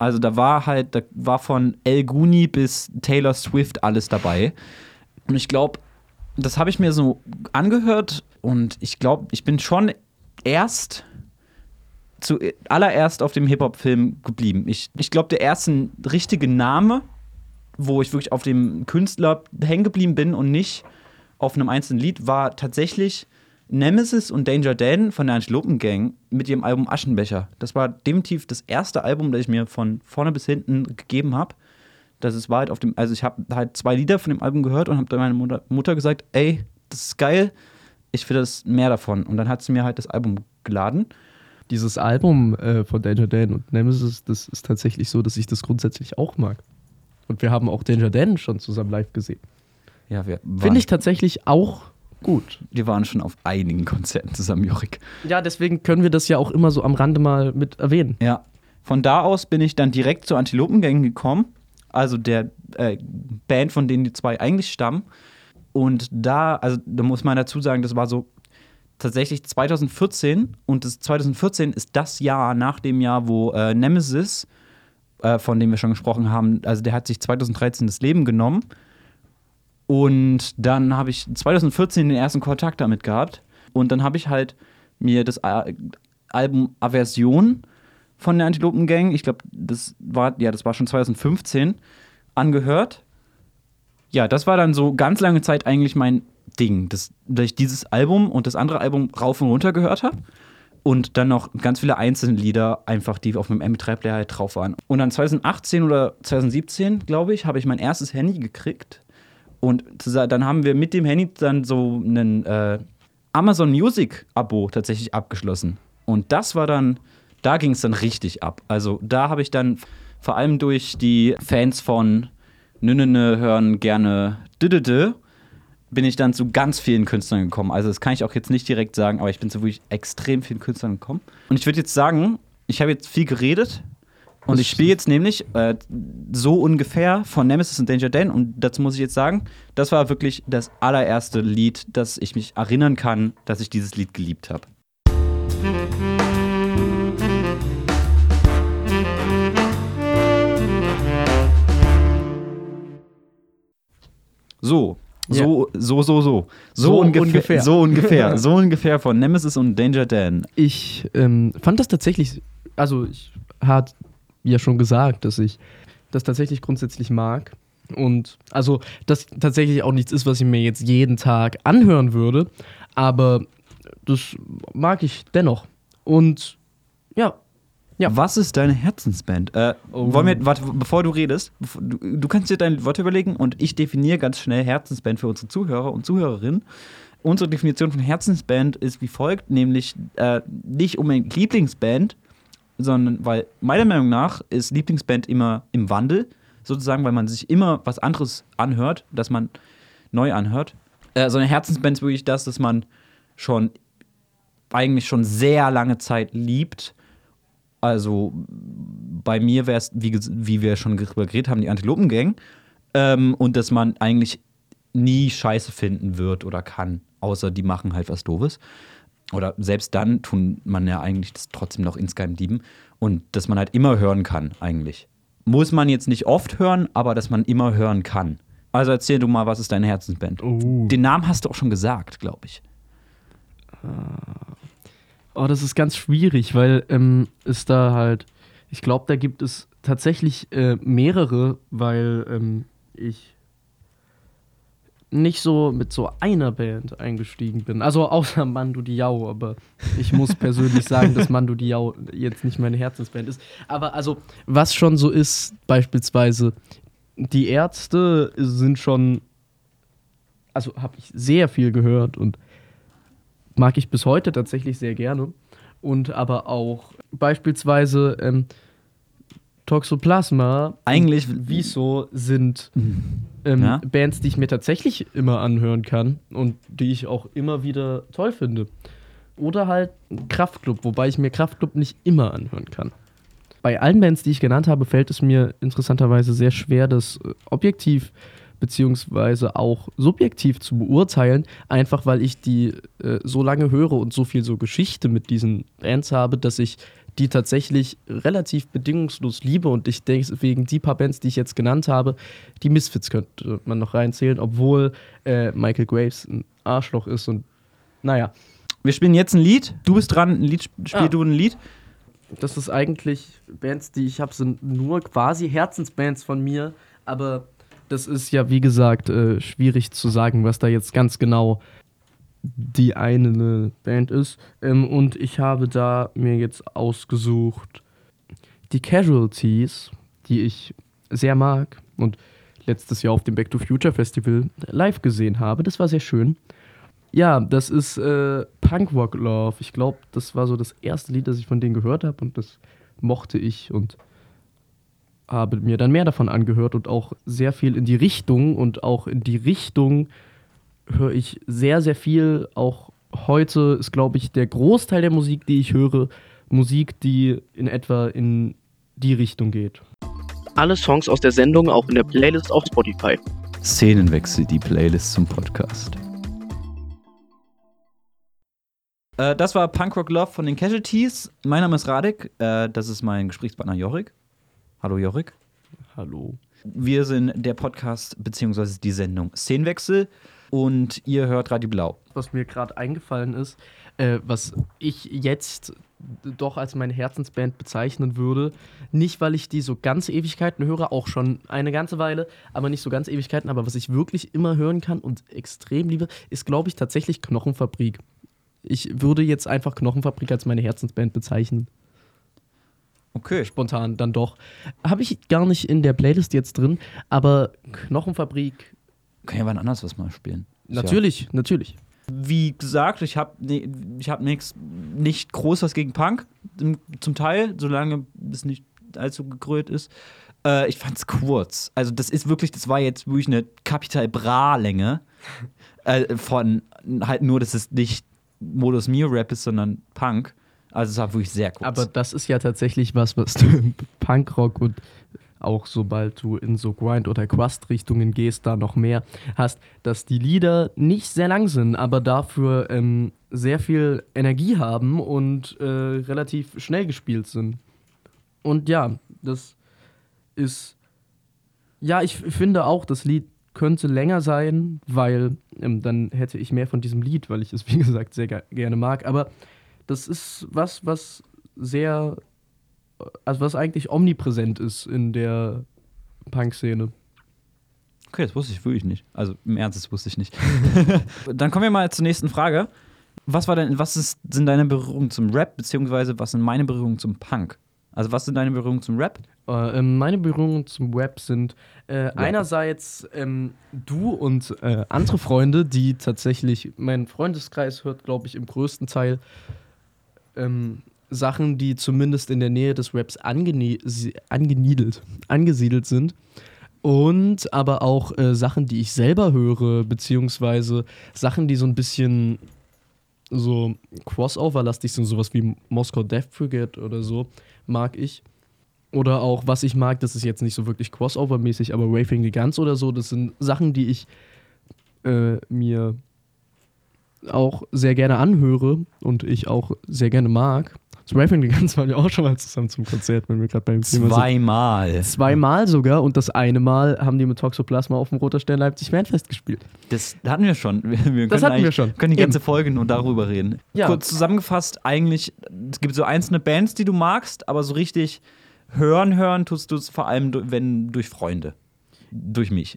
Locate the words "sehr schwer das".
286.34-287.20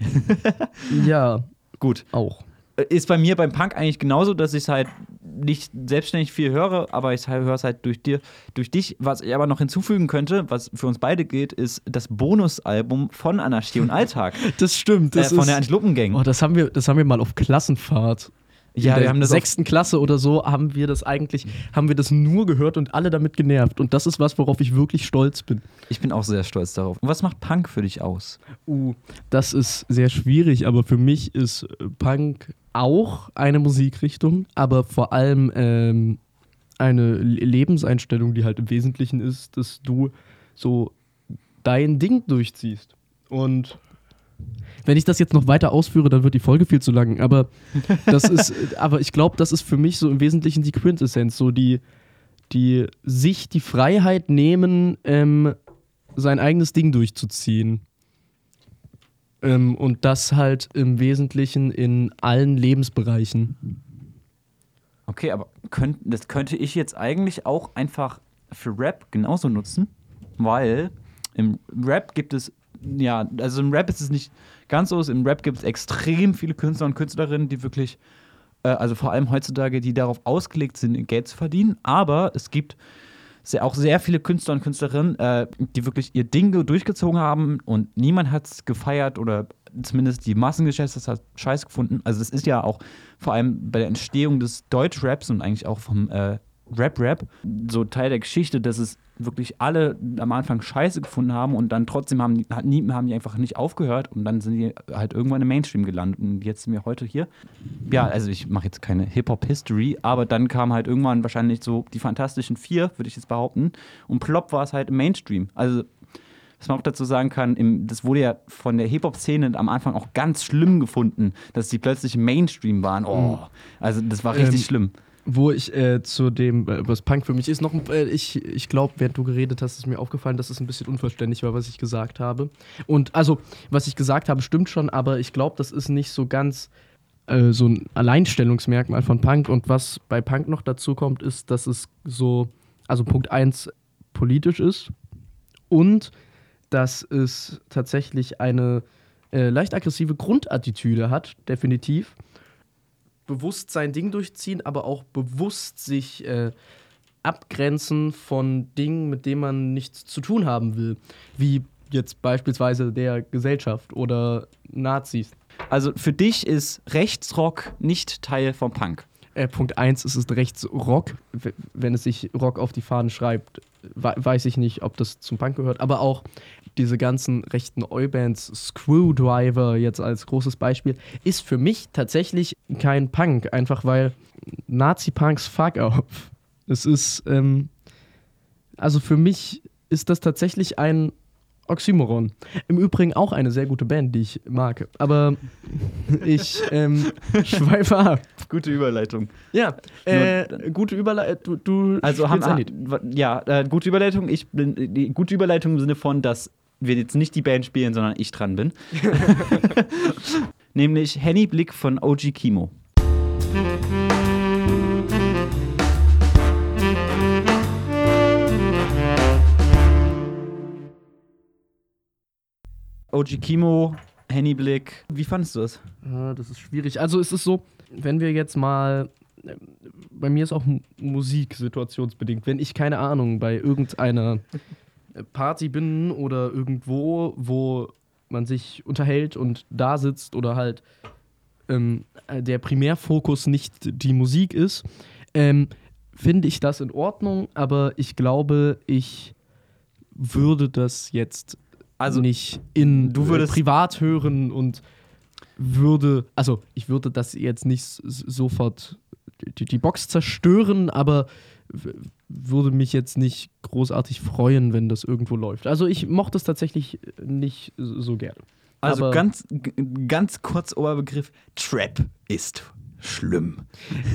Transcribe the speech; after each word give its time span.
Ja, 1.06 1.43
Gut. 1.80 2.06
auch. 2.12 2.43
Ist 2.90 3.08
bei 3.08 3.18
mir 3.18 3.36
beim 3.36 3.52
Punk 3.52 3.76
eigentlich 3.76 4.00
genauso, 4.00 4.34
dass 4.34 4.54
ich 4.54 4.64
es 4.64 4.68
halt 4.68 4.88
nicht 5.22 5.72
selbstständig 5.88 6.32
viel 6.32 6.52
höre, 6.52 6.88
aber 6.92 7.14
ich 7.14 7.28
höre 7.28 7.54
es 7.54 7.64
halt 7.64 7.86
durch 7.86 8.02
dir, 8.02 8.20
durch 8.54 8.72
dich. 8.72 8.96
Was 9.00 9.22
ich 9.22 9.34
aber 9.36 9.46
noch 9.48 9.60
hinzufügen 9.60 10.08
könnte, 10.08 10.50
was 10.50 10.72
für 10.74 10.88
uns 10.88 10.98
beide 10.98 11.26
gilt, 11.26 11.54
ist 11.54 11.82
das 11.86 12.08
Bonusalbum 12.08 13.10
von 13.12 13.40
Anarchie 13.40 13.80
und 13.80 13.90
Alltag. 13.90 14.34
Das 14.58 14.76
stimmt. 14.78 15.16
äh, 15.16 15.20
Das 15.20 15.30
von 15.30 15.40
ist, 15.40 15.48
der 15.48 15.58
Antilopengang. 15.58 16.16
oh, 16.16 16.24
das, 16.24 16.42
haben 16.42 16.56
wir, 16.56 16.70
das 16.70 16.88
haben 16.88 16.98
wir 16.98 17.06
mal 17.06 17.20
auf 17.20 17.36
Klassenfahrt 17.36 18.32
ja, 18.76 18.94
in 18.94 18.98
wir 18.98 19.02
der 19.02 19.10
haben 19.10 19.22
das 19.22 19.30
sechsten 19.30 19.64
Klasse 19.64 20.00
oder 20.00 20.18
so 20.18 20.46
haben 20.46 20.74
wir 20.76 20.88
das 20.88 21.04
eigentlich, 21.04 21.46
haben 21.74 21.88
wir 21.88 21.96
das 21.96 22.12
nur 22.12 22.46
gehört 22.46 22.78
und 22.78 22.94
alle 22.94 23.10
damit 23.10 23.38
genervt. 23.38 23.80
Und 23.80 23.94
das 23.94 24.08
ist 24.08 24.20
was, 24.20 24.38
worauf 24.38 24.60
ich 24.62 24.76
wirklich 24.76 25.06
stolz 25.06 25.44
bin. 25.44 25.62
Ich 25.90 26.00
bin 26.00 26.12
auch 26.12 26.24
sehr 26.24 26.44
stolz 26.44 26.74
darauf. 26.74 26.98
Und 27.00 27.08
was 27.08 27.22
macht 27.22 27.40
Punk 27.40 27.70
für 27.70 27.84
dich 27.84 28.02
aus? 28.02 28.40
Uh, 28.68 28.96
das 29.30 29.54
ist 29.54 29.86
sehr 29.90 30.10
schwierig, 30.10 30.66
aber 30.66 30.84
für 30.84 30.98
mich 30.98 31.36
ist 31.36 31.64
äh, 31.64 31.86
Punk 32.00 32.54
auch 32.74 33.30
eine 33.36 33.60
Musikrichtung, 33.60 34.46
aber 34.56 34.84
vor 34.84 35.14
allem 35.14 35.52
ähm, 35.56 36.18
eine 36.78 37.14
Le- 37.14 37.46
Lebenseinstellung, 37.46 38.34
die 38.34 38.44
halt 38.44 38.60
im 38.60 38.70
Wesentlichen 38.70 39.22
ist, 39.22 39.58
dass 39.58 39.82
du 39.84 40.12
so 40.56 40.92
dein 41.64 42.00
Ding 42.00 42.24
durchziehst. 42.28 42.96
Und 43.30 43.78
wenn 44.86 44.98
ich 44.98 45.06
das 45.06 45.20
jetzt 45.20 45.34
noch 45.34 45.48
weiter 45.48 45.72
ausführe, 45.72 46.10
dann 46.10 46.24
wird 46.24 46.34
die 46.34 46.40
Folge 46.40 46.66
viel 46.66 46.82
zu 46.82 46.92
lang. 46.92 47.22
Aber 47.22 47.48
das 48.06 48.26
ist, 48.26 48.78
aber 48.78 49.00
ich 49.00 49.12
glaube, 49.12 49.38
das 49.38 49.52
ist 49.52 49.62
für 49.62 49.78
mich 49.78 49.98
so 49.98 50.10
im 50.10 50.20
Wesentlichen 50.20 50.64
die 50.64 50.72
Quintessenz, 50.72 51.38
so 51.38 51.52
die, 51.52 51.80
die 52.52 52.88
sich 53.04 53.48
die 53.50 53.62
Freiheit 53.62 54.30
nehmen, 54.30 54.98
ähm, 55.04 55.54
sein 56.16 56.40
eigenes 56.40 56.74
Ding 56.74 56.92
durchzuziehen. 56.92 57.82
Ähm, 59.43 59.75
und 59.75 60.06
das 60.06 60.32
halt 60.32 60.69
im 60.73 60.99
Wesentlichen 60.99 61.69
in 61.69 62.12
allen 62.21 62.58
Lebensbereichen. 62.58 63.84
Okay, 65.06 65.32
aber 65.32 65.47
könnt, 65.69 65.97
das 66.01 66.29
könnte 66.29 66.56
ich 66.56 66.75
jetzt 66.75 66.95
eigentlich 66.95 67.45
auch 67.45 67.75
einfach 67.75 68.19
für 68.51 68.77
Rap 68.77 69.12
genauso 69.12 69.49
nutzen, 69.49 69.89
weil 70.38 70.91
im 71.34 71.60
Rap 71.84 72.15
gibt 72.15 72.34
es, 72.34 72.53
ja, 72.82 73.27
also 73.39 73.62
im 73.62 73.71
Rap 73.71 73.89
ist 73.89 73.99
es 73.99 74.10
nicht 74.10 74.32
ganz 74.69 74.89
so, 74.89 75.01
im 75.01 75.25
Rap 75.25 75.43
gibt 75.43 75.58
es 75.58 75.63
extrem 75.63 76.34
viele 76.34 76.53
Künstler 76.53 76.86
und 76.86 76.95
Künstlerinnen, 76.95 77.49
die 77.49 77.63
wirklich, 77.63 77.97
äh, 78.63 78.69
also 78.69 78.95
vor 78.95 79.12
allem 79.12 79.29
heutzutage, 79.29 79.82
die 79.82 79.93
darauf 79.93 80.21
ausgelegt 80.23 80.77
sind, 80.77 81.06
Geld 81.08 81.27
zu 81.27 81.36
verdienen, 81.36 81.77
aber 81.84 82.32
es 82.34 82.49
gibt 82.49 82.77
sehr, 83.43 83.63
auch 83.63 83.75
sehr 83.75 83.99
viele 83.99 84.19
Künstler 84.19 84.53
und 84.53 84.62
Künstlerinnen, 84.62 85.19
äh, 85.19 85.47
die 85.60 85.86
wirklich 85.86 86.15
ihr 86.15 86.23
Ding 86.23 86.65
durchgezogen 86.65 87.19
haben 87.19 87.60
und 87.65 87.95
niemand 87.97 88.32
hat 88.32 88.47
es 88.47 88.65
gefeiert 88.65 89.19
oder 89.19 89.47
zumindest 89.82 90.25
die 90.25 90.36
Massengeschäfte 90.36 90.99
hat 91.12 91.21
scheiß 91.36 91.65
gefunden. 91.65 92.01
Also 92.03 92.19
das 92.19 92.29
ist 92.29 92.45
ja 92.45 92.63
auch 92.63 92.79
vor 93.17 93.34
allem 93.34 93.71
bei 93.71 93.79
der 93.79 93.88
Entstehung 93.88 94.39
des 94.39 94.67
Deutschraps 94.69 95.29
und 95.29 95.41
eigentlich 95.41 95.65
auch 95.65 95.79
vom 95.79 96.10
äh, 96.10 96.39
Rap-Rap 96.76 97.26
so 97.69 97.84
Teil 97.84 98.10
der 98.10 98.19
Geschichte, 98.19 98.62
dass 98.62 98.78
es 98.78 98.97
wirklich 99.19 99.62
alle 99.62 99.95
am 100.19 100.32
Anfang 100.32 100.62
scheiße 100.62 101.02
gefunden 101.02 101.34
haben 101.34 101.56
und 101.56 101.69
dann 101.69 101.86
trotzdem 101.86 102.21
haben 102.21 102.36
die, 102.36 102.47
haben 102.49 103.08
die 103.08 103.13
einfach 103.13 103.38
nicht 103.38 103.58
aufgehört 103.58 104.12
und 104.12 104.26
dann 104.26 104.41
sind 104.41 104.54
die 104.54 104.73
halt 104.91 105.13
irgendwann 105.13 105.41
im 105.41 105.47
Mainstream 105.47 105.86
gelandet 105.86 106.19
und 106.19 106.43
jetzt 106.43 106.63
sind 106.63 106.73
wir 106.73 106.84
heute 106.86 107.06
hier. 107.06 107.28
Ja, 107.91 108.08
also 108.08 108.30
ich 108.32 108.47
mache 108.47 108.65
jetzt 108.65 108.82
keine 108.82 109.04
Hip-Hop-History, 109.04 109.99
aber 110.02 110.26
dann 110.26 110.47
kam 110.47 110.73
halt 110.73 110.88
irgendwann 110.88 111.23
wahrscheinlich 111.23 111.63
so 111.63 111.86
die 111.93 111.99
Fantastischen 111.99 112.58
Vier, 112.58 112.91
würde 112.97 113.08
ich 113.08 113.15
jetzt 113.15 113.28
behaupten 113.28 113.71
und 114.08 114.19
plopp 114.19 114.52
war 114.52 114.63
es 114.63 114.73
halt 114.73 114.89
im 114.89 114.97
Mainstream. 114.97 115.49
Also 115.54 115.84
was 116.60 116.69
man 116.69 116.80
auch 116.80 116.84
dazu 116.84 117.04
sagen 117.04 117.30
kann, 117.30 117.56
im, 117.58 117.88
das 117.88 118.06
wurde 118.06 118.21
ja 118.21 118.36
von 118.47 118.78
der 118.78 118.88
Hip-Hop-Szene 118.88 119.52
am 119.56 119.67
Anfang 119.67 119.95
auch 119.95 120.08
ganz 120.13 120.43
schlimm 120.45 120.80
gefunden, 120.80 121.34
dass 121.52 121.67
die 121.67 121.78
plötzlich 121.78 122.15
im 122.15 122.23
Mainstream 122.23 122.84
waren. 122.84 123.06
Oh, 123.06 123.38
also 123.82 123.99
das 124.02 124.23
war 124.23 124.34
richtig 124.36 124.62
Ähm, 124.62 124.65
schlimm. 124.65 124.91
Wo 125.26 125.52
ich 125.52 125.74
äh, 125.74 126.04
zu 126.04 126.30
dem, 126.30 126.68
äh, 126.68 126.88
was 126.88 127.02
Punk 127.02 127.26
für 127.26 127.34
mich 127.34 127.48
ist, 127.48 127.62
noch, 127.62 127.74
äh, 127.90 128.04
ich, 128.04 128.44
ich 128.44 128.68
glaube, 128.68 128.94
während 128.98 129.18
du 129.18 129.24
geredet 129.24 129.62
hast, 129.62 129.78
ist 129.78 129.88
mir 129.88 129.98
aufgefallen, 129.98 130.36
dass 130.36 130.50
es 130.50 130.60
ein 130.60 130.68
bisschen 130.68 130.88
unvollständig 130.88 131.44
war, 131.44 131.54
was 131.54 131.70
ich 131.70 131.78
gesagt 131.78 132.20
habe. 132.20 132.50
Und 132.88 133.16
also, 133.16 133.40
was 133.70 133.88
ich 133.88 133.96
gesagt 133.96 134.28
habe, 134.28 134.42
stimmt 134.42 134.70
schon, 134.70 134.90
aber 134.90 135.20
ich 135.20 135.32
glaube, 135.32 135.56
das 135.58 135.72
ist 135.72 135.88
nicht 135.88 136.12
so 136.12 136.26
ganz 136.26 136.70
äh, 137.28 137.52
so 137.52 137.70
ein 137.70 137.86
Alleinstellungsmerkmal 137.94 139.02
von 139.02 139.22
Punk. 139.22 139.48
Und 139.48 139.70
was 139.70 140.00
bei 140.10 140.20
Punk 140.20 140.48
noch 140.48 140.62
dazu 140.62 140.94
kommt, 140.94 141.24
ist, 141.24 141.52
dass 141.52 141.68
es 141.68 141.88
so 142.04 142.50
also 142.88 143.04
Punkt 143.04 143.32
1 143.32 143.70
politisch 144.14 144.60
ist 144.60 144.92
und 145.70 146.12
dass 146.70 147.04
es 147.04 147.62
tatsächlich 147.70 148.42
eine 148.42 148.84
äh, 149.32 149.50
leicht 149.50 149.74
aggressive 149.74 150.16
Grundattitüde 150.16 151.10
hat, 151.10 151.34
definitiv. 151.48 152.16
Bewusst 153.38 153.72
sein 153.72 153.91
Ding 153.91 154.12
durchziehen, 154.12 154.65
aber 154.65 154.86
auch 154.86 155.04
bewusst 155.04 155.80
sich 155.84 156.26
äh, 156.26 156.52
abgrenzen 157.24 158.12
von 158.12 158.74
Dingen, 158.76 159.10
mit 159.10 159.26
denen 159.26 159.41
man 159.41 159.74
nichts 159.74 160.06
zu 160.06 160.22
tun 160.22 160.46
haben 160.46 160.76
will. 160.76 160.98
Wie 161.38 161.63
jetzt 161.91 162.22
beispielsweise 162.22 162.91
der 162.91 163.22
Gesellschaft 163.22 163.93
oder 163.93 164.48
Nazis. 164.72 165.32
Also 165.69 165.91
für 165.96 166.12
dich 166.13 166.48
ist 166.48 166.82
Rechtsrock 166.89 167.74
nicht 167.80 168.22
Teil 168.24 168.54
vom 168.54 168.72
Punk. 168.72 169.06
Äh, 169.36 169.48
Punkt 169.48 169.78
1 169.78 170.04
ist 170.06 170.15
es 170.15 170.26
Rechtsrock. 170.30 171.15
W- 171.32 171.52
Wenn 171.74 171.93
es 171.93 172.04
sich 172.04 172.30
Rock 172.39 172.60
auf 172.60 172.72
die 172.72 172.82
Fahne 172.82 173.10
schreibt, 173.10 173.62
we- 173.96 174.13
weiß 174.17 174.46
ich 174.46 174.58
nicht, 174.58 174.82
ob 174.84 174.98
das 174.98 175.19
zum 175.19 175.38
Punk 175.38 175.56
gehört. 175.56 175.80
Aber 175.82 176.02
auch 176.02 176.24
diese 176.78 176.98
ganzen 176.98 177.44
rechten 177.46 177.84
Oi-Bands, 177.84 178.52
Screwdriver 178.54 179.76
jetzt 179.76 180.00
als 180.00 180.26
großes 180.26 180.56
Beispiel, 180.56 180.96
ist 181.24 181.42
für 181.42 181.58
mich 181.58 181.90
tatsächlich 181.94 182.56
kein 182.80 183.10
Punk. 183.10 183.54
Einfach 183.54 183.86
weil 183.86 184.14
Nazi-Punks 184.68 185.48
fuck 185.48 185.78
off. 185.78 186.32
Es 186.68 186.86
ist, 186.86 187.24
ähm, 187.28 187.70
also 188.78 189.00
für 189.00 189.18
mich 189.18 189.62
ist 189.90 190.10
das 190.10 190.20
tatsächlich 190.20 190.80
ein 190.80 191.12
Oxymoron. 191.68 192.32
Im 192.68 192.78
Übrigen 192.78 193.14
auch 193.14 193.32
eine 193.32 193.50
sehr 193.52 193.66
gute 193.66 193.86
Band, 193.86 194.14
die 194.14 194.22
ich 194.22 194.42
mag. 194.50 194.88
Aber 194.98 195.36
ich 196.26 196.62
ähm, 196.72 197.12
schweife 197.46 197.98
ab. 197.98 198.22
Gute 198.50 198.72
Überleitung. 198.72 199.30
Ja, 199.54 199.78
äh, 200.04 200.46
gute 200.72 200.96
Überleitung. 200.96 201.62
Du, 201.64 201.96
du 201.96 202.00
Also 202.02 202.30
haben 202.30 202.66
ja, 203.14 203.42
äh, 203.46 203.64
gute 203.68 203.88
Überleitung. 203.88 204.28
Ich 204.28 204.48
bin 204.50 204.94
die 204.94 205.14
gute 205.14 205.34
Überleitung 205.34 205.74
im 205.74 205.80
Sinne 205.80 205.96
von, 205.96 206.22
dass 206.22 206.52
wir 206.88 206.96
jetzt 206.96 207.15
nicht 207.15 207.36
die 207.36 207.41
Band 207.41 207.65
spielen, 207.65 207.93
sondern 207.93 208.15
ich 208.17 208.32
dran 208.32 208.56
bin. 208.56 208.74
Nämlich 210.74 211.22
Henny 211.22 211.48
Blick 211.48 211.74
von 211.74 212.00
OG 212.00 212.34
Kimo. 212.34 212.69
OG 223.12 223.39
Kimo, 223.41 223.96
Henny 224.28 224.56
Blick. 224.56 225.06
Wie 225.13 225.24
fandest 225.24 225.56
du 225.56 225.62
es? 225.62 225.80
Das 226.36 226.50
ist 226.50 226.60
schwierig. 226.60 227.00
Also 227.00 227.19
es 227.19 227.32
ist 227.32 227.43
so, 227.43 227.62
wenn 227.91 228.19
wir 228.19 228.32
jetzt 228.32 228.58
mal, 228.58 229.10
äh, 229.43 229.56
bei 230.10 230.30
mir 230.32 230.43
ist 230.43 230.52
auch 230.52 230.63
Musik 231.00 231.54
situationsbedingt. 231.54 232.48
Wenn 232.48 232.58
ich 232.58 232.74
keine 232.74 232.98
Ahnung 232.98 233.38
bei 233.38 233.56
irgendeiner 233.56 234.39
Party 235.34 235.69
bin 235.69 236.12
oder 236.12 236.52
irgendwo, 236.52 237.34
wo 237.38 237.89
man 238.30 238.45
sich 238.45 238.86
unterhält 238.86 239.38
und 239.38 239.65
da 239.69 239.97
sitzt 239.97 240.36
oder 240.36 240.56
halt 240.56 240.82
ähm, 241.69 242.06
äh, 242.28 242.41
der 242.41 242.58
Primärfokus 242.58 243.47
nicht 243.47 243.73
die 243.84 244.13
Musik 244.13 244.54
ist, 244.54 244.84
ähm, 245.34 245.67
finde 246.15 246.47
ich 246.47 246.60
das 246.60 246.82
in 246.82 246.91
Ordnung, 246.91 247.47
aber 247.54 247.93
ich 247.97 248.15
glaube, 248.15 248.80
ich 248.86 249.34
würde 250.15 250.69
das 250.69 251.12
jetzt 251.12 251.58
Also, 251.97 252.21
nicht 252.21 252.60
in 252.73 253.13
du 253.13 253.28
würdest- 253.28 253.52
äh, 253.52 253.56
privat 253.56 254.02
hören 254.02 254.52
und 254.52 254.82
würde, 255.58 256.26
also 256.36 256.62
ich 256.73 256.89
würde 256.89 257.12
das 257.12 257.34
jetzt 257.34 257.65
nicht 257.65 257.84
sofort 257.84 258.97
die, 259.58 259.65
die 259.65 259.78
Box 259.78 260.08
zerstören, 260.08 260.89
aber 260.89 261.28
würde 262.30 262.72
mich 262.72 262.94
jetzt 262.94 263.18
nicht 263.18 263.50
großartig 263.64 264.22
freuen, 264.22 264.74
wenn 264.74 264.90
das 264.90 265.04
irgendwo 265.04 265.36
läuft. 265.36 265.68
Also 265.68 265.88
ich 265.88 266.08
mochte 266.08 266.38
es 266.38 266.44
tatsächlich 266.44 267.00
nicht 267.24 267.74
so 267.78 268.18
gerne. 268.18 268.40
Also 268.82 269.06
aber- 269.06 269.14
ganz, 269.14 269.46
ganz 270.08 270.42
kurz 270.42 270.76
Oberbegriff: 270.76 271.32
Trap 271.56 272.02
ist 272.28 272.64
schlimm. 273.00 273.58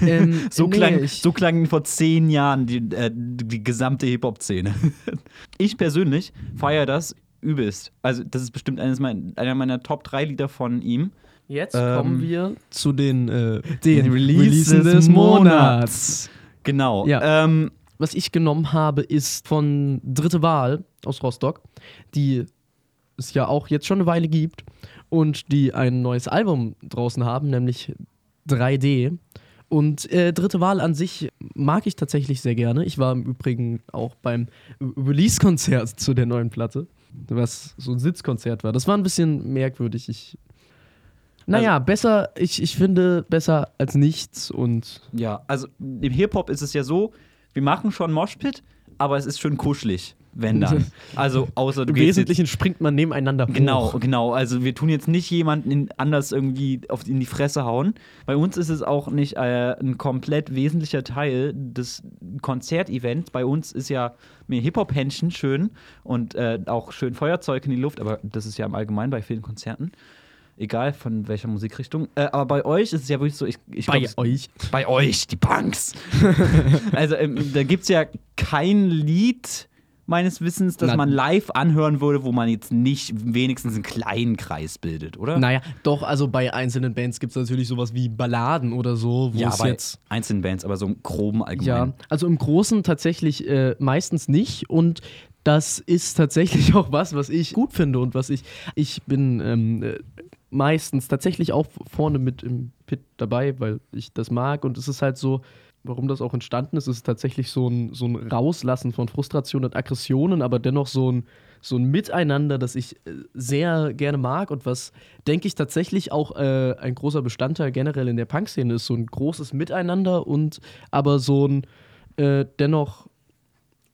Ähm, 0.02 0.40
So, 0.50 0.66
nee, 0.66 0.76
klang, 0.76 1.06
so 1.06 1.32
klang 1.32 1.66
vor 1.66 1.84
zehn 1.84 2.30
Jahren 2.30 2.66
die, 2.66 2.78
äh, 2.94 3.10
die 3.14 3.62
gesamte 3.62 4.06
Hip-Hop-Szene. 4.06 4.74
Ich 5.58 5.76
persönlich 5.76 6.32
feiere 6.56 6.86
das 6.86 7.14
übelst. 7.40 7.92
Also, 8.02 8.22
das 8.24 8.42
ist 8.42 8.50
bestimmt 8.52 8.80
eines 8.80 9.00
mein, 9.00 9.32
einer 9.36 9.54
meiner 9.54 9.82
Top 9.82 10.04
3 10.04 10.24
Lieder 10.24 10.48
von 10.48 10.82
ihm. 10.82 11.10
jetzt 11.48 11.74
ähm, 11.74 11.96
kommen 11.96 12.22
wir 12.22 12.54
zu 12.70 12.92
den, 12.92 13.28
äh, 13.28 13.60
Den 13.84 14.10
Releasen 14.12 14.84
des 14.84 15.08
Monats. 15.08 16.30
Genau. 16.68 17.06
Ja. 17.06 17.44
Ähm, 17.44 17.70
Was 17.98 18.14
ich 18.14 18.30
genommen 18.30 18.72
habe, 18.72 19.02
ist 19.02 19.48
von 19.48 20.00
Dritte 20.04 20.42
Wahl 20.42 20.84
aus 21.04 21.22
Rostock, 21.22 21.62
die 22.14 22.44
es 23.16 23.34
ja 23.34 23.48
auch 23.48 23.68
jetzt 23.68 23.86
schon 23.86 23.98
eine 23.98 24.06
Weile 24.06 24.28
gibt 24.28 24.64
und 25.08 25.50
die 25.50 25.74
ein 25.74 26.02
neues 26.02 26.28
Album 26.28 26.76
draußen 26.82 27.24
haben, 27.24 27.50
nämlich 27.50 27.92
3D. 28.48 29.18
Und 29.68 30.10
äh, 30.12 30.32
Dritte 30.32 30.60
Wahl 30.60 30.80
an 30.80 30.94
sich 30.94 31.28
mag 31.54 31.86
ich 31.86 31.96
tatsächlich 31.96 32.40
sehr 32.40 32.54
gerne. 32.54 32.84
Ich 32.84 32.98
war 32.98 33.12
im 33.12 33.22
Übrigen 33.24 33.82
auch 33.92 34.14
beim 34.14 34.46
Release-Konzert 34.80 35.88
zu 36.00 36.14
der 36.14 36.26
neuen 36.26 36.50
Platte, 36.50 36.86
was 37.28 37.74
so 37.76 37.92
ein 37.92 37.98
Sitzkonzert 37.98 38.64
war. 38.64 38.72
Das 38.72 38.86
war 38.86 38.96
ein 38.96 39.02
bisschen 39.02 39.52
merkwürdig. 39.52 40.08
Ich, 40.08 40.38
naja, 41.48 41.78
besser, 41.78 42.30
ich, 42.36 42.62
ich 42.62 42.76
finde 42.76 43.24
besser 43.28 43.70
als 43.78 43.94
nichts 43.94 44.50
und 44.50 45.00
ja, 45.12 45.42
also 45.46 45.66
im 45.78 46.12
Hip-Hop 46.12 46.50
ist 46.50 46.62
es 46.62 46.72
ja 46.72 46.84
so, 46.84 47.12
wir 47.54 47.62
machen 47.62 47.90
schon 47.90 48.12
Moshpit, 48.12 48.62
aber 48.98 49.16
es 49.16 49.26
ist 49.26 49.40
schön 49.40 49.56
kuschelig, 49.56 50.14
wenn 50.34 50.60
dann. 50.60 50.86
Also, 51.16 51.48
außer 51.54 51.86
du 51.86 51.90
im 51.90 51.94
gehst 51.94 52.06
jetzt 52.06 52.16
Wesentlichen 52.16 52.46
springt 52.46 52.80
man 52.80 52.94
nebeneinander 52.94 53.46
Genau, 53.46 53.92
hoch. 53.92 54.00
genau. 54.00 54.32
Also 54.32 54.62
wir 54.62 54.74
tun 54.74 54.88
jetzt 54.88 55.08
nicht 55.08 55.30
jemanden 55.30 55.70
in, 55.70 55.88
anders 55.96 56.32
irgendwie 56.32 56.80
auf, 56.88 57.08
in 57.08 57.18
die 57.18 57.26
Fresse 57.26 57.64
hauen. 57.64 57.94
Bei 58.26 58.36
uns 58.36 58.56
ist 58.56 58.68
es 58.68 58.82
auch 58.82 59.08
nicht 59.08 59.36
äh, 59.36 59.74
ein 59.80 59.98
komplett 59.98 60.54
wesentlicher 60.54 61.02
Teil 61.02 61.52
des 61.54 62.02
Konzertevents. 62.42 63.30
Bei 63.30 63.44
uns 63.44 63.72
ist 63.72 63.88
ja 63.88 64.14
mehr 64.46 64.60
Hip-Hop-Händchen 64.60 65.30
schön 65.30 65.70
und 66.04 66.34
äh, 66.34 66.60
auch 66.66 66.92
schön 66.92 67.14
Feuerzeug 67.14 67.64
in 67.64 67.70
die 67.70 67.80
Luft, 67.80 68.00
aber 68.00 68.18
das 68.22 68.46
ist 68.46 68.58
ja 68.58 68.66
im 68.66 68.74
Allgemeinen 68.74 69.10
bei 69.10 69.22
vielen 69.22 69.42
Konzerten. 69.42 69.92
Egal 70.58 70.92
von 70.92 71.28
welcher 71.28 71.48
Musikrichtung. 71.48 72.08
Äh, 72.16 72.22
aber 72.32 72.46
bei 72.46 72.64
euch 72.64 72.92
ist 72.92 73.02
es 73.04 73.08
ja 73.08 73.20
wirklich 73.20 73.36
so, 73.36 73.46
ich, 73.46 73.56
ich 73.70 73.86
Bei 73.86 74.00
glaub, 74.00 74.18
euch. 74.18 74.48
bei 74.72 74.86
euch, 74.88 75.26
die 75.28 75.36
Punks. 75.36 75.92
also 76.92 77.14
ähm, 77.14 77.38
da 77.54 77.62
gibt 77.62 77.84
es 77.84 77.88
ja 77.88 78.06
kein 78.36 78.90
Lied 78.90 79.68
meines 80.06 80.40
Wissens, 80.40 80.76
das 80.78 80.88
Na- 80.88 80.96
man 80.96 81.10
live 81.10 81.50
anhören 81.50 82.00
würde, 82.00 82.22
wo 82.24 82.32
man 82.32 82.48
jetzt 82.48 82.72
nicht 82.72 83.12
wenigstens 83.34 83.74
einen 83.74 83.82
kleinen 83.82 84.36
Kreis 84.38 84.78
bildet, 84.78 85.18
oder? 85.18 85.38
Naja, 85.38 85.60
doch, 85.82 86.02
also 86.02 86.28
bei 86.28 86.52
einzelnen 86.52 86.94
Bands 86.94 87.20
gibt 87.20 87.30
es 87.30 87.36
natürlich 87.36 87.68
sowas 87.68 87.92
wie 87.92 88.08
Balladen 88.08 88.72
oder 88.72 88.96
so, 88.96 89.32
wo 89.34 89.38
ja, 89.38 89.50
es 89.50 89.58
bei 89.58 89.68
jetzt. 89.68 90.00
einzelnen 90.08 90.40
Bands, 90.42 90.64
aber 90.64 90.76
so 90.78 90.86
im 90.86 91.02
groben 91.02 91.40
Ja, 91.40 91.44
allgemein. 91.46 91.94
also 92.08 92.26
im 92.26 92.38
Großen 92.38 92.82
tatsächlich 92.82 93.46
äh, 93.46 93.76
meistens 93.78 94.28
nicht 94.28 94.70
und 94.70 95.02
das 95.44 95.78
ist 95.78 96.14
tatsächlich 96.14 96.74
auch 96.74 96.90
was, 96.90 97.14
was 97.14 97.28
ich 97.28 97.52
gut 97.52 97.72
finde 97.74 97.98
und 98.00 98.14
was 98.14 98.30
ich. 98.30 98.42
Ich 98.74 99.02
bin 99.04 99.40
ähm, 99.44 99.82
äh, 99.82 99.98
meistens 100.50 101.08
tatsächlich 101.08 101.52
auch 101.52 101.66
vorne 101.90 102.18
mit 102.18 102.42
im 102.42 102.72
Pit 102.86 103.00
dabei, 103.16 103.58
weil 103.60 103.80
ich 103.92 104.12
das 104.12 104.30
mag 104.30 104.64
und 104.64 104.78
es 104.78 104.88
ist 104.88 105.02
halt 105.02 105.18
so. 105.18 105.42
Warum 105.84 106.08
das 106.08 106.20
auch 106.20 106.34
entstanden 106.34 106.76
ist, 106.76 106.88
ist 106.88 107.06
tatsächlich 107.06 107.50
so 107.50 107.68
ein, 107.68 107.94
so 107.94 108.04
ein 108.06 108.16
Rauslassen 108.16 108.92
von 108.92 109.06
Frustration 109.06 109.64
und 109.64 109.76
Aggressionen, 109.76 110.42
aber 110.42 110.58
dennoch 110.58 110.88
so 110.88 111.12
ein, 111.12 111.24
so 111.60 111.76
ein 111.76 111.84
Miteinander, 111.84 112.58
das 112.58 112.74
ich 112.74 112.96
äh, 113.06 113.12
sehr 113.32 113.94
gerne 113.94 114.18
mag 114.18 114.50
und 114.50 114.66
was, 114.66 114.92
denke 115.28 115.46
ich, 115.46 115.54
tatsächlich 115.54 116.10
auch 116.10 116.34
äh, 116.36 116.74
ein 116.78 116.96
großer 116.96 117.22
Bestandteil 117.22 117.70
generell 117.70 118.08
in 118.08 118.16
der 118.16 118.24
Punk-Szene 118.24 118.74
ist. 118.74 118.86
So 118.86 118.94
ein 118.94 119.06
großes 119.06 119.52
Miteinander 119.52 120.26
und 120.26 120.60
aber 120.90 121.20
so 121.20 121.46
ein 121.46 121.66
äh, 122.16 122.44
dennoch 122.58 123.06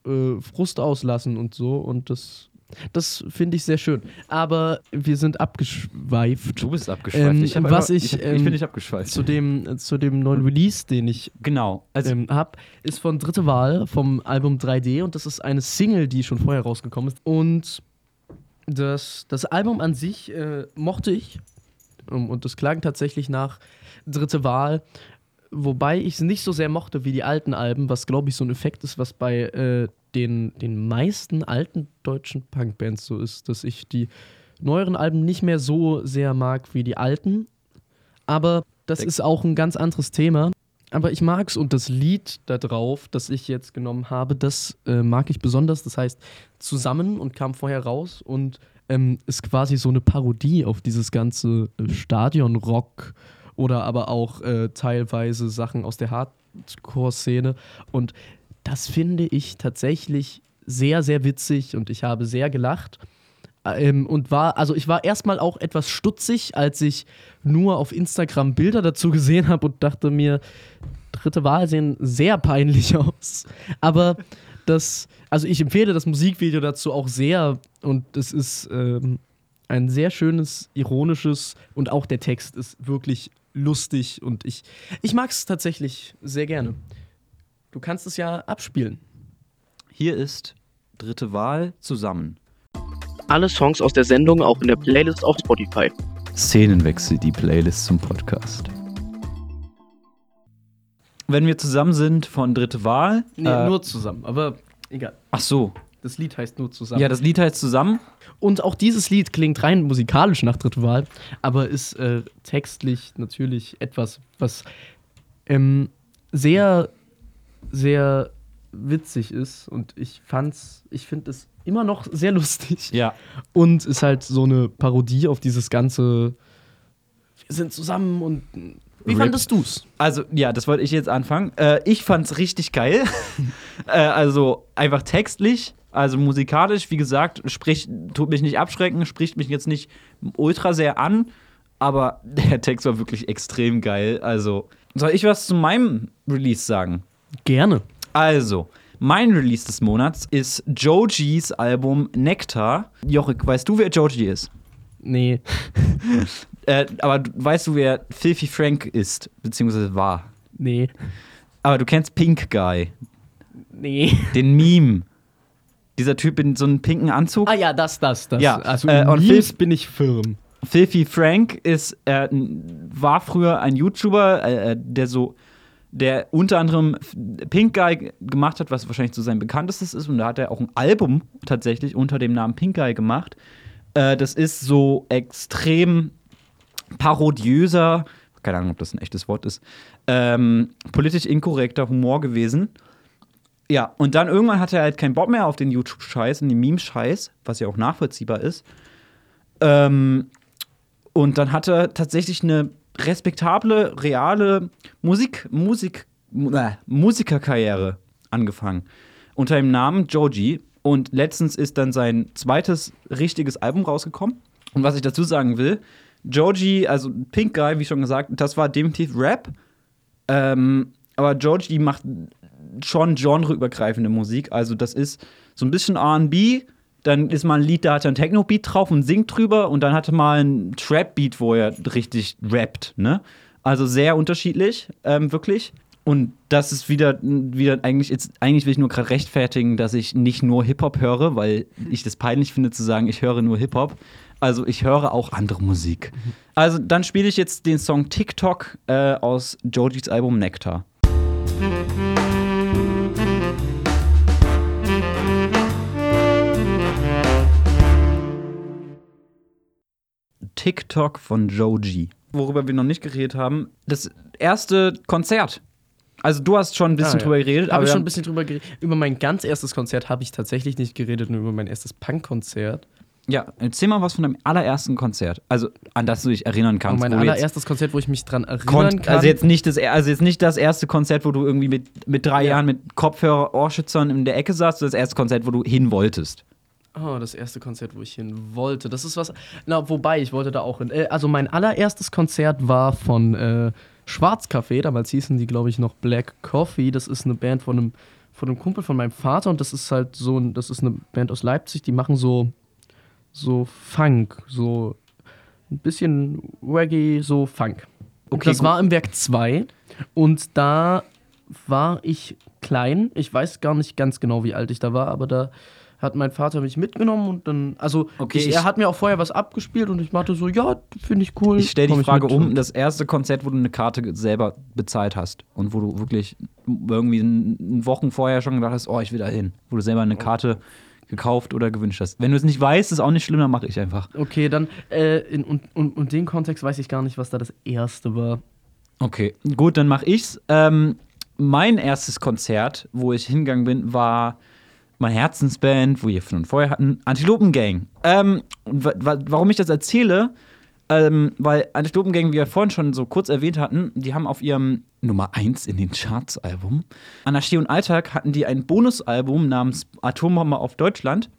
äh, 0.07 0.41
Frust 0.41 0.81
auslassen 0.81 1.37
und 1.37 1.55
so. 1.55 1.77
Und 1.77 2.11
das, 2.11 2.51
das 2.93 3.25
finde 3.29 3.57
ich 3.57 3.65
sehr 3.65 3.79
schön. 3.79 4.03
Aber 4.29 4.81
wir 4.93 5.17
sind 5.17 5.41
abgeschweift 5.41 6.63
Du 6.63 6.71
bist 6.71 6.89
abgeschweift. 6.89 7.37
Ähm, 7.37 7.45
ich 7.45 7.55
was 7.57 7.65
einfach- 7.65 7.91
ich, 7.91 8.05
ich, 8.05 8.13
ich 8.15 8.25
ähm, 8.25 8.45
bin 8.45 8.53
nicht 8.53 8.63
abgeschweift. 8.63 9.11
zu 9.11 9.23
dem, 9.23 9.79
zu 9.79 9.99
dem 9.99 10.21
neuen 10.21 10.43
Release, 10.43 10.87
den 10.87 11.09
ich 11.09 11.33
genau. 11.43 11.87
Also 11.93 12.11
ähm, 12.13 12.27
habe, 12.31 12.53
ist 12.83 12.99
von 12.99 13.19
Dritte 13.19 13.47
Wahl 13.47 13.87
vom 13.87 14.21
Album 14.25 14.59
3D 14.59 15.03
und 15.03 15.15
das 15.15 15.27
ist 15.27 15.41
eine 15.45 15.61
Single, 15.61 16.09
die 16.09 16.23
schon 16.23 16.39
vorher 16.39 16.63
rausgekommen 16.63 17.09
ist. 17.13 17.19
Und 17.25 17.83
das, 18.67 19.27
das 19.29 19.45
Album 19.45 19.81
an 19.81 19.95
sich 19.95 20.33
äh, 20.35 20.67
mochte 20.75 21.11
ich 21.11 21.39
ähm, 22.11 22.31
und 22.31 22.45
das 22.45 22.57
klang 22.57 22.81
tatsächlich 22.81 23.29
nach 23.29 23.59
Dritte 24.07 24.45
Wahl, 24.45 24.83
wobei 25.51 25.99
ich 25.99 26.15
es 26.15 26.21
nicht 26.21 26.43
so 26.43 26.53
sehr 26.53 26.69
mochte 26.69 27.05
wie 27.05 27.13
die 27.13 27.23
alten 27.23 27.55
Alben, 27.55 27.89
was 27.89 28.07
glaube 28.07 28.29
ich 28.29 28.37
so 28.37 28.45
ein 28.45 28.51
Effekt 28.51 28.85
ist, 28.85 28.99
was 28.99 29.13
bei 29.13 29.41
äh, 29.43 29.89
den, 30.15 30.53
den 30.59 30.89
meisten 30.89 31.45
alten 31.45 31.89
deutschen 32.03 32.43
Punkbands 32.43 33.07
so 33.07 33.19
ist, 33.19 33.49
dass 33.49 33.65
ich 33.65 33.89
die 33.89 34.09
neueren 34.61 34.97
Alben 34.97 35.25
nicht 35.25 35.43
mehr 35.43 35.59
so 35.59 36.05
sehr 36.05 36.35
mag 36.35 36.75
wie 36.75 36.85
die 36.85 36.97
alten. 36.97 37.47
Aber 38.27 38.63
das 38.87 39.03
ist 39.03 39.21
auch 39.21 39.45
ein 39.45 39.55
ganz 39.55 39.77
anderes 39.77 40.11
Thema. 40.11 40.53
aber 40.91 41.11
ich 41.11 41.21
mag's 41.21 41.57
und 41.57 41.73
das 41.73 41.89
Lied 41.89 42.41
da 42.47 42.57
drauf, 42.57 43.09
das 43.09 43.29
ich 43.29 43.49
jetzt 43.49 43.75
genommen 43.75 44.11
habe, 44.11 44.37
das 44.37 44.79
äh, 44.87 45.03
mag 45.03 45.29
ich 45.29 45.41
besonders. 45.41 45.83
Das 45.83 45.99
heißt 45.99 46.21
Zusammen 46.59 47.19
und 47.19 47.35
kam 47.35 47.55
vorher 47.55 47.83
raus 47.83 48.23
und 48.23 48.61
ähm, 48.89 49.19
ist 49.27 49.43
quasi 49.43 49.77
so 49.77 49.89
eine 49.89 50.01
Parodie 50.01 50.65
auf 50.65 50.81
dieses 50.81 51.11
ganze 51.11 51.69
äh, 51.79 51.89
Stadion-Rock 51.89 53.15
oder 53.57 53.83
aber 53.85 54.09
auch 54.09 54.41
äh, 54.43 54.69
teilweise 54.69 55.49
Sachen 55.49 55.85
aus 55.85 55.97
der 55.97 56.11
Hardcore-Szene. 56.11 57.55
Und 57.91 58.13
das 58.65 58.89
finde 58.89 59.27
ich 59.27 59.57
tatsächlich 59.57 60.43
sehr, 60.67 61.03
sehr 61.03 61.25
witzig 61.25 61.77
und 61.77 61.91
ich 61.91 62.03
habe 62.03 62.27
sehr 62.27 62.51
gelacht. 62.51 62.99
Ähm, 63.65 64.07
und 64.07 64.31
war, 64.31 64.59
also 64.59 64.75
ich 64.75 64.89
war 64.89 65.05
erstmal 65.05 65.39
auch 65.39 65.57
etwas 65.59 65.89
stutzig, 65.89 66.57
als 66.57 66.81
ich 66.81 67.07
nur 67.43 67.79
auf 67.79 67.93
Instagram 67.93 68.55
Bilder 68.55 68.83
dazu 68.83 69.11
gesehen 69.11 69.49
habe 69.49 69.67
und 69.67 69.83
dachte 69.83 70.11
mir, 70.11 70.41
dritte 71.13 71.45
Wahl 71.45 71.69
sehen 71.69 71.97
sehr 71.99 72.37
peinlich 72.37 72.97
aus. 72.97 73.45
Aber 73.81 74.17
das, 74.67 75.09
also 75.31 75.47
ich 75.47 75.61
empfehle 75.61 75.93
das 75.93 76.07
Musikvideo 76.07 76.61
dazu 76.61 76.93
auch 76.93 77.09
sehr 77.09 77.59
und 77.83 78.17
es 78.17 78.33
ist 78.33 78.69
ähm, 78.71 79.19
ein 79.69 79.89
sehr 79.89 80.11
schönes, 80.11 80.69
ironisches 80.75 81.55
und 81.75 81.91
auch 81.91 82.07
der 82.07 82.21
Text 82.21 82.57
ist 82.57 82.77
wirklich 82.87 83.31
lustig 83.55 84.21
und 84.23 84.45
ich, 84.45 84.63
ich 85.01 85.15
mag 85.15 85.31
es 85.31 85.47
tatsächlich 85.47 86.15
sehr 86.23 86.47
gerne. 86.47 86.75
Du 87.75 87.81
kannst 87.81 88.07
es 88.07 88.17
ja 88.17 88.37
abspielen. 88.43 89.01
Hier 89.91 90.17
ist 90.17 90.55
dritte 90.97 91.33
Wahl 91.33 91.73
zusammen. 91.81 92.37
Alle 93.27 93.49
Songs 93.49 93.81
aus 93.81 93.93
der 93.93 94.05
Sendung 94.05 94.43
auch 94.43 94.61
in 94.61 94.69
der 94.69 94.77
Playlist 94.77 95.25
auf 95.25 95.37
Spotify. 95.41 95.91
Szenenwechsel, 96.37 97.19
die 97.19 97.33
Playlist 97.33 97.85
zum 97.85 97.99
Podcast. 97.99 98.69
Wenn 101.27 101.49
wir 101.49 101.59
zusammen 101.59 101.95
sind 101.95 102.27
von 102.27 102.55
dritte 102.55 102.85
Wahl. 102.85 103.25
Nee, 103.35 103.51
äh, 103.51 103.67
nur 103.67 103.83
zusammen, 103.83 104.25
aber 104.25 104.57
egal. 104.91 105.15
ach 105.33 105.41
so. 105.41 105.73
Das 106.01 106.17
Lied 106.17 106.39
heißt 106.39 106.61
nur 106.61 106.71
zusammen. 106.71 107.01
Ja, 107.01 107.09
das 107.09 107.23
Lied 107.23 107.41
heißt 107.41 107.57
zusammen. 107.57 107.99
Und 108.39 108.63
auch 108.63 108.77
dieses 108.77 109.11
Lied 109.11 109.33
klingt 109.33 109.61
rein 109.65 109.83
musikalisch 109.83 110.45
nach 110.45 110.59
Dritte 110.59 110.81
Wahl, 110.81 111.09
aber 111.43 111.69
ist 111.69 111.95
äh, 111.95 112.23
textlich 112.45 113.15
natürlich 113.17 113.75
etwas, 113.81 114.21
was 114.39 114.63
ähm, 115.47 115.89
sehr, 116.31 116.91
sehr 117.71 118.31
witzig 118.73 119.33
ist. 119.33 119.69
Und 119.69 119.95
ich 119.97 120.21
fand's, 120.25 120.85
ich 120.91 121.07
finde 121.07 121.31
es 121.31 121.49
immer 121.65 121.85
noch 121.85 122.07
sehr 122.11 122.33
lustig. 122.33 122.91
Ja. 122.93 123.15
Und 123.53 123.85
ist 123.87 124.03
halt 124.03 124.23
so 124.23 124.45
eine 124.45 124.69
Parodie 124.69 125.29
auf 125.29 125.41
dieses 125.41 125.71
ganze 125.71 126.35
Wir 127.47 127.57
sind 127.57 127.73
zusammen 127.73 128.23
und 128.23 128.43
wie 129.05 129.13
Rip. 129.13 129.19
fandest 129.19 129.51
du's? 129.51 129.87
Also, 129.99 130.25
ja, 130.33 130.53
das 130.53 130.67
wollte 130.67 130.83
ich 130.83 130.91
jetzt 130.91 131.09
anfangen. 131.09 131.53
Äh, 131.57 131.81
ich 131.85 132.05
fand's 132.05 132.39
richtig 132.39 132.73
geil. 132.73 133.05
äh, 133.87 133.91
also, 133.91 134.67
einfach 134.75 135.03
textlich, 135.03 135.75
also 135.91 136.17
musikalisch, 136.17 136.91
wie 136.91 136.97
gesagt, 136.97 137.43
spricht, 137.51 137.91
tut 138.15 138.31
mich 138.31 138.41
nicht 138.41 138.59
abschrecken, 138.59 139.05
spricht 139.05 139.37
mich 139.37 139.49
jetzt 139.49 139.67
nicht 139.67 139.91
ultra 140.37 140.73
sehr 140.73 140.99
an, 140.99 141.27
aber 141.79 142.21
der 142.25 142.63
Text 142.63 142.87
war 142.87 142.99
wirklich 142.99 143.29
extrem 143.29 143.83
geil. 143.83 144.21
Also, 144.23 144.71
soll 144.95 145.11
ich 145.11 145.25
was 145.25 145.47
zu 145.47 145.55
meinem 145.55 146.09
Release 146.27 146.65
sagen? 146.65 147.03
Gerne. 147.45 147.83
Also, 148.13 148.69
mein 148.99 149.33
Release 149.33 149.67
des 149.67 149.81
Monats 149.81 150.27
ist 150.31 150.63
Joji's 150.67 151.53
Album 151.53 152.09
Nectar. 152.15 152.91
Jorik, 153.07 153.45
weißt 153.47 153.69
du, 153.69 153.79
wer 153.79 153.89
Joji 153.89 154.27
ist? 154.27 154.51
Nee. 155.01 155.41
Äh, 156.67 156.87
aber 157.03 157.23
weißt 157.35 157.67
du, 157.67 157.75
wer 157.75 158.07
Filthy 158.09 158.47
Frank 158.47 158.87
ist, 158.87 159.29
beziehungsweise 159.43 159.95
war? 159.95 160.25
Nee. 160.57 160.89
Aber 161.63 161.77
du 161.77 161.85
kennst 161.85 162.15
Pink 162.15 162.51
Guy, 162.51 162.91
Nee. 163.71 164.17
den 164.35 164.55
Meme. 164.57 165.03
Dieser 165.99 166.17
Typ 166.17 166.39
in 166.41 166.57
so 166.57 166.65
einem 166.65 166.81
pinken 166.81 167.11
Anzug. 167.11 167.51
Ah 167.51 167.55
ja, 167.55 167.75
das, 167.75 168.01
das, 168.01 168.29
das. 168.29 168.43
Ja, 168.43 168.57
also 168.61 168.89
äh, 168.89 169.05
und 169.07 169.27
Memes 169.27 169.53
bin 169.53 169.71
ich 169.73 169.87
firm. 169.89 170.37
Filthy 170.65 171.05
Frank 171.05 171.61
ist, 171.65 171.99
äh, 172.07 172.29
war 172.31 173.21
früher 173.21 173.61
ein 173.61 173.77
YouTuber, 173.77 174.43
äh, 174.43 174.77
der 174.79 175.07
so, 175.07 175.35
der 175.95 176.27
unter 176.33 176.59
anderem 176.59 176.97
Pink 177.51 177.75
Guy 177.75 178.13
gemacht 178.21 178.59
hat, 178.59 178.73
was 178.73 178.89
wahrscheinlich 178.89 179.15
so 179.15 179.23
sein 179.23 179.39
bekanntestes 179.39 179.95
ist. 179.95 180.09
Und 180.09 180.19
da 180.19 180.27
hat 180.27 180.41
er 180.41 180.51
auch 180.51 180.59
ein 180.59 180.69
Album 180.75 181.23
tatsächlich 181.47 181.95
unter 181.95 182.19
dem 182.19 182.33
Namen 182.33 182.55
Pink 182.55 182.75
Guy 182.75 182.95
gemacht. 182.95 183.37
Äh, 183.95 184.17
das 184.17 184.35
ist 184.35 184.61
so 184.61 185.07
extrem 185.09 186.11
parodiöser, 186.99 188.07
keine 188.43 188.59
Ahnung, 188.59 188.73
ob 188.73 188.79
das 188.79 188.93
ein 188.93 188.99
echtes 188.99 189.29
Wort 189.29 189.47
ist, 189.47 189.63
ähm, 190.09 190.71
politisch 190.91 191.27
inkorrekter 191.27 191.89
Humor 191.89 192.21
gewesen. 192.21 192.71
Ja, 193.71 193.95
und 193.97 194.17
dann 194.17 194.27
irgendwann 194.27 194.59
hatte 194.59 194.77
er 194.79 194.83
halt 194.83 194.99
keinen 194.99 195.15
Bock 195.15 195.31
mehr 195.31 195.47
auf 195.47 195.55
den 195.55 195.71
YouTube-Scheiß 195.71 196.43
und 196.43 196.49
den 196.49 196.59
Meme-Scheiß, 196.59 197.31
was 197.45 197.61
ja 197.61 197.69
auch 197.69 197.77
nachvollziehbar 197.77 198.41
ist. 198.41 198.67
Ähm, 199.61 200.27
und 201.13 201.39
dann 201.39 201.53
hat 201.53 201.69
er 201.69 201.95
tatsächlich 201.95 202.43
eine 202.43 202.71
respektable, 202.99 203.95
reale 204.03 204.71
Musik, 205.03 205.49
Musik, 205.51 206.07
mu- 206.31 206.51
äh, 206.53 206.73
Musikerkarriere 206.87 207.99
angefangen. 208.31 208.83
Unter 209.35 209.57
dem 209.57 209.71
Namen 209.71 210.07
Joji. 210.07 210.61
Und 210.83 211.13
letztens 211.13 211.57
ist 211.57 211.79
dann 211.79 211.93
sein 211.93 212.31
zweites 212.35 212.93
richtiges 213.09 213.57
Album 213.57 213.85
rausgekommen. 213.85 214.37
Und 214.75 214.83
was 214.83 214.97
ich 214.97 215.01
dazu 215.01 215.23
sagen 215.25 215.57
will, 215.57 215.81
Joji, 216.25 216.87
also 216.87 217.11
Pink 217.33 217.55
Guy, 217.55 217.79
wie 217.79 217.85
schon 217.85 218.01
gesagt, 218.01 218.31
das 218.33 218.57
war 218.57 218.69
definitiv 218.69 219.17
Rap. 219.17 219.49
Ähm, 220.29 220.93
aber 221.17 221.33
Joji 221.37 221.79
macht 221.79 222.03
schon 222.85 223.15
genreübergreifende 223.15 224.11
Musik. 224.11 224.53
Also 224.53 224.75
das 224.75 224.95
ist 224.95 225.25
so 225.55 225.65
ein 225.65 225.71
bisschen 225.71 225.97
R&B, 225.97 226.63
dann 227.05 227.31
ist 227.31 227.45
mal 227.45 227.61
ein 227.61 227.63
Lied, 227.63 227.85
da 227.85 227.95
hat 227.95 228.05
er 228.05 228.11
ein 228.11 228.17
Techno-Beat 228.17 228.63
drauf 228.65 228.91
und 228.91 229.03
singt 229.03 229.35
drüber 229.35 229.71
und 229.71 229.81
dann 229.81 229.93
hat 229.93 230.09
er 230.09 230.15
mal 230.15 230.43
ein 230.43 230.73
Trap-Beat, 230.77 231.39
wo 231.39 231.55
er 231.55 231.75
richtig 231.95 232.37
rappt, 232.43 232.95
ne? 232.97 233.21
Also 233.63 233.87
sehr 233.87 234.17
unterschiedlich, 234.17 234.89
ähm, 235.05 235.31
wirklich. 235.31 235.73
Und 236.05 236.33
das 236.51 236.71
ist 236.73 236.91
wieder, 236.91 237.19
wieder 237.23 237.79
eigentlich, 237.83 238.11
jetzt, 238.11 238.33
eigentlich 238.41 238.67
will 238.67 238.73
ich 238.73 238.79
nur 238.79 238.91
gerade 238.91 239.09
rechtfertigen, 239.09 239.79
dass 239.79 239.95
ich 239.95 240.15
nicht 240.15 240.43
nur 240.43 240.63
Hip-Hop 240.65 241.01
höre, 241.01 241.35
weil 241.35 241.67
ich 241.91 242.03
das 242.03 242.17
peinlich 242.17 242.53
finde 242.53 242.71
zu 242.71 242.83
sagen, 242.83 243.09
ich 243.09 243.23
höre 243.23 243.41
nur 243.41 243.57
Hip-Hop. 243.57 243.97
Also 244.41 244.67
ich 244.67 244.85
höre 244.85 245.13
auch 245.13 245.33
andere 245.33 245.63
Musik. 245.63 246.13
Also 246.55 246.79
dann 246.79 247.05
spiele 247.05 247.29
ich 247.29 247.39
jetzt 247.39 247.65
den 247.65 247.79
Song 247.79 248.11
TikTok 248.11 248.77
äh, 248.87 249.15
aus 249.15 249.57
Jojis 249.63 250.09
Album 250.11 250.39
Nectar. 250.39 250.85
TikTok 260.55 261.19
von 261.19 261.49
Joji. 261.49 262.09
Worüber 262.33 262.67
wir 262.67 262.75
noch 262.75 262.83
nicht 262.85 263.03
geredet 263.03 263.35
haben, 263.35 263.69
das 263.87 264.11
erste 264.39 264.95
Konzert. 265.07 265.61
Also 266.23 266.43
du 266.43 266.57
hast 266.57 266.75
schon 266.77 266.93
ein 266.93 266.97
bisschen 266.97 267.15
Ah, 267.15 267.19
ja. 267.19 267.23
drüber 267.25 267.39
geredet, 267.39 267.71
Habe 267.73 267.85
ich 267.85 267.91
schon 267.91 268.01
ein 268.01 268.05
bisschen 268.05 268.23
drüber 268.23 268.45
geredet. 268.45 268.67
Über 268.81 268.97
mein 268.97 269.19
ganz 269.19 269.45
erstes 269.45 269.75
Konzert 269.75 270.09
habe 270.09 270.23
ich 270.23 270.31
tatsächlich 270.33 270.79
nicht 270.79 270.95
geredet, 270.95 271.29
nur 271.31 271.41
über 271.41 271.53
mein 271.53 271.67
erstes 271.67 271.93
Punk-Konzert. 271.93 272.87
Ja, 273.27 273.47
erzähl 273.59 273.89
mal 273.89 274.03
was 274.03 274.15
von 274.15 274.23
deinem 274.23 274.37
allerersten 274.45 274.97
Konzert. 274.97 275.41
Also 275.49 275.69
an 275.95 276.05
das 276.07 276.23
du 276.23 276.29
dich 276.29 276.45
erinnern 276.45 276.75
Und 276.75 276.79
kannst. 276.79 277.01
mein 277.01 277.13
wo 277.13 277.17
du 277.17 277.23
jetzt 277.25 277.31
allererstes 277.33 277.65
Konzert, 277.67 277.95
wo 277.95 277.99
ich 277.99 278.07
mich 278.09 278.25
dran 278.25 278.45
erinnern 278.45 279.01
kann. 279.01 279.15
also 279.15 279.27
jetzt 279.27 279.45
nicht 279.45 279.67
das 279.67 279.79
also 279.79 280.11
jetzt 280.11 280.21
nicht 280.23 280.43
das 280.43 280.57
erste 280.59 280.87
Konzert, 280.87 281.25
wo 281.25 281.31
du 281.33 281.47
irgendwie 281.47 281.69
mit, 281.69 282.07
mit 282.07 282.27
drei 282.27 282.43
Ja. 282.43 282.51
Jahren 282.51 282.67
mit 282.67 282.95
Kopfhörer, 282.97 283.55
Ohrschützern 283.55 284.11
in 284.11 284.25
der 284.27 284.37
Ecke 284.37 284.53
saßt, 284.53 284.79
sondern 284.81 284.93
das 284.93 284.99
erste 285.01 285.15
Konzert, 285.15 285.47
wo 285.47 285.51
du 285.51 285.63
hin 285.63 285.91
wolltest. 285.91 286.45
Oh, 286.97 287.19
das 287.19 287.35
erste 287.35 287.59
Konzert, 287.59 287.97
wo 287.97 288.03
ich 288.03 288.15
hin 288.15 288.55
wollte. 288.55 288.89
Das 288.89 289.05
ist 289.05 289.17
was. 289.17 289.33
Na, 289.67 289.89
wobei, 289.89 290.21
ich 290.21 290.33
wollte 290.33 290.53
da 290.53 290.61
auch 290.61 290.79
hin. 290.79 290.91
Äh, 290.91 291.07
also, 291.11 291.27
mein 291.27 291.49
allererstes 291.49 292.13
Konzert 292.13 292.69
war 292.69 292.93
von 292.93 293.35
äh, 293.35 293.73
Schwarzcafé. 294.07 294.81
Damals 294.81 295.11
hießen 295.11 295.37
die, 295.37 295.47
glaube 295.47 295.71
ich, 295.71 295.79
noch 295.79 295.95
Black 295.95 296.35
Coffee. 296.43 296.93
Das 296.93 297.09
ist 297.09 297.25
eine 297.25 297.35
Band 297.35 297.63
von 297.63 297.79
einem, 297.79 297.93
von 298.33 298.49
einem 298.49 298.59
Kumpel 298.59 298.85
von 298.85 298.97
meinem 298.97 299.11
Vater. 299.11 299.51
Und 299.51 299.61
das 299.61 299.73
ist 299.73 299.91
halt 299.91 300.15
so 300.15 300.39
ein. 300.39 300.55
Das 300.55 300.71
ist 300.71 300.81
eine 300.83 300.93
Band 301.13 301.33
aus 301.33 301.43
Leipzig. 301.43 301.83
Die 301.83 301.93
machen 301.93 302.17
so. 302.17 302.53
So 303.33 303.65
Funk. 303.65 304.41
So. 304.47 304.95
Ein 305.73 305.79
bisschen 305.79 306.43
Reggae, 306.63 307.21
so 307.23 307.47
Funk. 307.47 307.89
Okay, 308.31 308.51
das 308.51 308.59
gut. 308.59 308.67
war 308.67 308.79
im 308.79 308.93
Werk 308.93 309.13
2. 309.13 309.67
Und 310.15 310.57
da 310.57 311.03
war 311.67 311.99
ich 312.03 312.37
klein. 312.61 313.11
Ich 313.15 313.33
weiß 313.33 313.61
gar 313.61 313.75
nicht 313.75 313.97
ganz 313.97 314.21
genau, 314.21 314.45
wie 314.45 314.55
alt 314.55 314.71
ich 314.71 314.79
da 314.79 314.93
war, 314.93 315.09
aber 315.09 315.27
da 315.27 315.51
hat 315.99 316.15
mein 316.15 316.31
Vater 316.31 316.61
mich 316.61 316.77
mitgenommen 316.77 317.29
und 317.29 317.49
dann, 317.49 317.77
also 317.79 318.09
Okay, 318.19 318.39
ich, 318.39 318.49
ich- 318.49 318.55
er 318.55 318.65
hat 318.65 318.77
mir 318.79 318.89
auch 318.89 318.95
vorher 318.95 319.19
was 319.19 319.31
abgespielt 319.31 319.89
und 319.91 320.01
ich 320.01 320.13
meinte 320.13 320.35
so, 320.35 320.49
ja, 320.49 320.77
finde 321.03 321.23
ich 321.23 321.33
cool. 321.41 321.59
Ich 321.59 321.71
stelle 321.71 321.95
die 321.97 322.03
Frage 322.05 322.27
um, 322.27 322.55
das 322.55 322.71
erste 322.71 323.07
Konzert, 323.07 323.45
wo 323.45 323.51
du 323.51 323.57
eine 323.57 323.71
Karte 323.71 324.15
selber 324.15 324.55
bezahlt 324.75 325.17
hast 325.17 325.45
und 325.55 325.73
wo 325.73 325.81
du 325.81 325.99
wirklich 325.99 326.37
irgendwie 326.67 327.57
Wochen 327.85 328.11
vorher 328.11 328.43
schon 328.43 328.55
gedacht 328.57 328.73
hast, 328.73 328.89
oh, 328.89 329.01
ich 329.01 329.13
will 329.13 329.19
da 329.19 329.27
hin, 329.29 329.53
wo 329.71 329.77
du 329.77 329.83
selber 329.83 330.03
eine 330.03 330.17
Karte 330.17 330.59
gekauft 331.09 331.53
oder 331.53 331.71
gewünscht 331.71 332.01
hast. 332.01 332.19
Wenn 332.21 332.31
du 332.31 332.37
es 332.37 332.45
nicht 332.45 332.61
weißt, 332.61 332.91
ist 332.91 333.01
auch 333.01 333.11
nicht 333.11 333.25
schlimm, 333.25 333.39
dann 333.41 333.51
mache 333.51 333.67
ich 333.67 333.79
einfach. 333.79 334.09
Okay, 334.15 334.49
dann, 334.49 334.69
äh, 334.91 335.19
in, 335.21 335.45
und, 335.45 335.63
und, 335.75 335.97
und 335.97 336.13
den 336.13 336.25
Kontext 336.25 336.65
weiß 336.65 336.79
ich 336.79 336.89
gar 336.89 337.03
nicht, 337.03 337.19
was 337.19 337.29
da 337.31 337.39
das 337.39 337.53
erste 337.65 338.15
war. 338.15 338.41
Okay, 339.01 339.35
gut, 339.57 339.77
dann 339.77 339.87
mache 339.87 340.07
ich's. 340.07 340.41
Ähm, 340.49 340.97
mein 341.37 341.79
erstes 341.79 342.21
Konzert, 342.21 342.89
wo 342.93 343.13
ich 343.13 343.27
hingegangen 343.27 343.65
bin, 343.65 343.93
war 343.93 344.39
meine 344.99 345.15
Herzensband, 345.15 346.03
wo 346.03 346.09
wir 346.09 346.23
von 346.23 346.45
vorher 346.45 346.71
hatten, 346.71 347.01
Antilopen 347.05 347.53
Gang. 347.53 347.87
Ähm, 348.03 348.43
warum 348.65 349.51
ich 349.51 349.57
das 349.57 349.69
erzähle, 349.69 350.31
ähm, 350.89 351.33
weil 351.39 351.69
Antilopen 351.73 352.13
Gang, 352.13 352.29
wie 352.29 352.37
wir 352.37 352.47
vorhin 352.47 352.71
schon 352.71 352.93
so 352.93 353.07
kurz 353.07 353.29
erwähnt 353.29 353.59
hatten, 353.59 353.93
die 353.95 354.15
haben 354.15 354.27
auf 354.27 354.43
ihrem 354.43 354.85
Nummer 355.01 355.31
1 355.33 355.67
in 355.67 355.77
den 355.77 355.91
Charts 355.91 356.39
Album, 356.39 356.85
Anarchie 357.25 357.57
und 357.57 357.69
Alltag, 357.69 358.15
hatten 358.15 358.33
die 358.33 358.47
ein 358.47 358.67
Bonusalbum 358.67 359.49
namens 359.49 359.87
Atombombe 360.03 360.59
auf 360.59 360.77
Deutschland. 360.77 361.31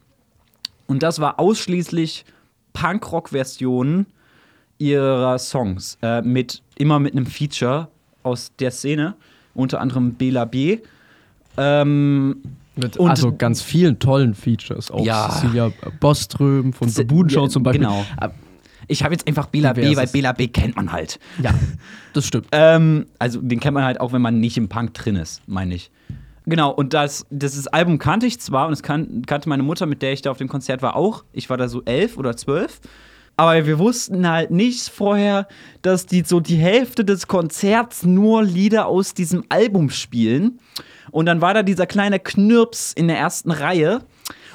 Und 0.88 1.04
das 1.04 1.20
war 1.20 1.40
ausschließlich 1.40 2.26
Punkrock-Versionen 2.74 4.08
ihrer 4.78 5.40
Songs. 5.40 5.98
Äh, 6.02 6.22
mit, 6.22 6.62
immer 6.78 7.00
mit 7.00 7.14
einem 7.14 7.26
Feature 7.26 7.88
aus 8.24 8.52
der 8.60 8.72
Szene, 8.72 9.16
unter 9.54 9.80
anderem 9.80 10.14
Bela 10.14 10.46
B. 10.46 10.80
Ähm, 11.58 12.42
Mit 12.76 12.98
Und- 12.98 13.10
also 13.10 13.34
ganz 13.36 13.62
vielen 13.62 14.00
tollen 14.00 14.34
Features. 14.34 14.92
Auch 14.92 15.06
Ja. 15.06 15.30
Cecilia 15.30 15.72
Boström 16.00 16.74
von 16.74 16.90
The 16.90 17.04
ja, 17.28 17.48
zum 17.50 17.64
Beispiel. 17.64 17.82
genau. 17.86 18.06
Ah, 18.18 18.30
ich 18.88 19.04
habe 19.04 19.14
jetzt 19.14 19.28
einfach 19.28 19.48
Bela 19.48 19.74
B, 19.74 19.96
weil. 19.96 20.08
Bela 20.08 20.32
B 20.34 20.48
kennt 20.48 20.76
man 20.76 20.92
halt. 20.92 21.20
Ja, 21.42 21.52
das 22.14 22.28
stimmt. 22.28 22.48
Ähm, 22.52 23.06
also 23.18 23.42
den 23.42 23.60
kennt 23.60 23.74
man 23.74 23.84
halt 23.84 24.00
auch, 24.00 24.14
wenn 24.14 24.22
man 24.22 24.40
nicht 24.40 24.58
im 24.58 24.70
Punk 24.70 24.94
drin 24.94 25.16
ist, 25.16 25.42
meine 25.48 25.74
ich. 25.76 25.90
Genau, 26.48 26.70
und 26.70 26.94
das, 26.94 27.26
dieses 27.32 27.66
Album 27.66 27.98
kannte 27.98 28.28
ich 28.28 28.40
zwar 28.40 28.68
und 28.68 28.74
es 28.74 28.84
kan 28.84 29.24
kannte 29.26 29.50
meine 29.50 29.64
Mutter, 29.64 29.88
mit 29.88 30.04
der 30.04 30.14
ich 30.14 30.22
da 30.22 30.30
auf 30.30 30.38
dem 30.38 30.48
Konzert 30.48 30.84
war, 30.84 30.96
auch. 30.96 31.24
Ich 31.34 31.50
war 31.50 31.58
da 31.58 31.68
so 31.68 31.82
elf 31.86 32.18
oder 32.18 32.38
zwölf. 32.38 32.80
Aber 33.38 33.66
wir 33.66 33.80
wussten 33.80 34.30
halt 34.30 34.52
nicht 34.52 34.88
vorher, 34.88 35.48
dass 35.82 36.06
die 36.06 36.24
so 36.26 36.40
die 36.40 36.56
Hälfte 36.56 37.04
des 37.04 37.28
Konzerts 37.28 38.04
nur 38.06 38.44
Lieder 38.44 38.86
aus 38.86 39.14
diesem 39.14 39.44
Album 39.50 39.90
spielen. 39.90 40.60
Und 41.12 41.26
dann 41.26 41.42
war 41.42 41.54
da 41.54 41.64
dieser 41.64 41.86
kleine 41.86 42.20
Knirps 42.20 42.94
in 42.94 43.08
der 43.08 43.18
ersten 43.18 43.52
Reihe. 43.52 44.02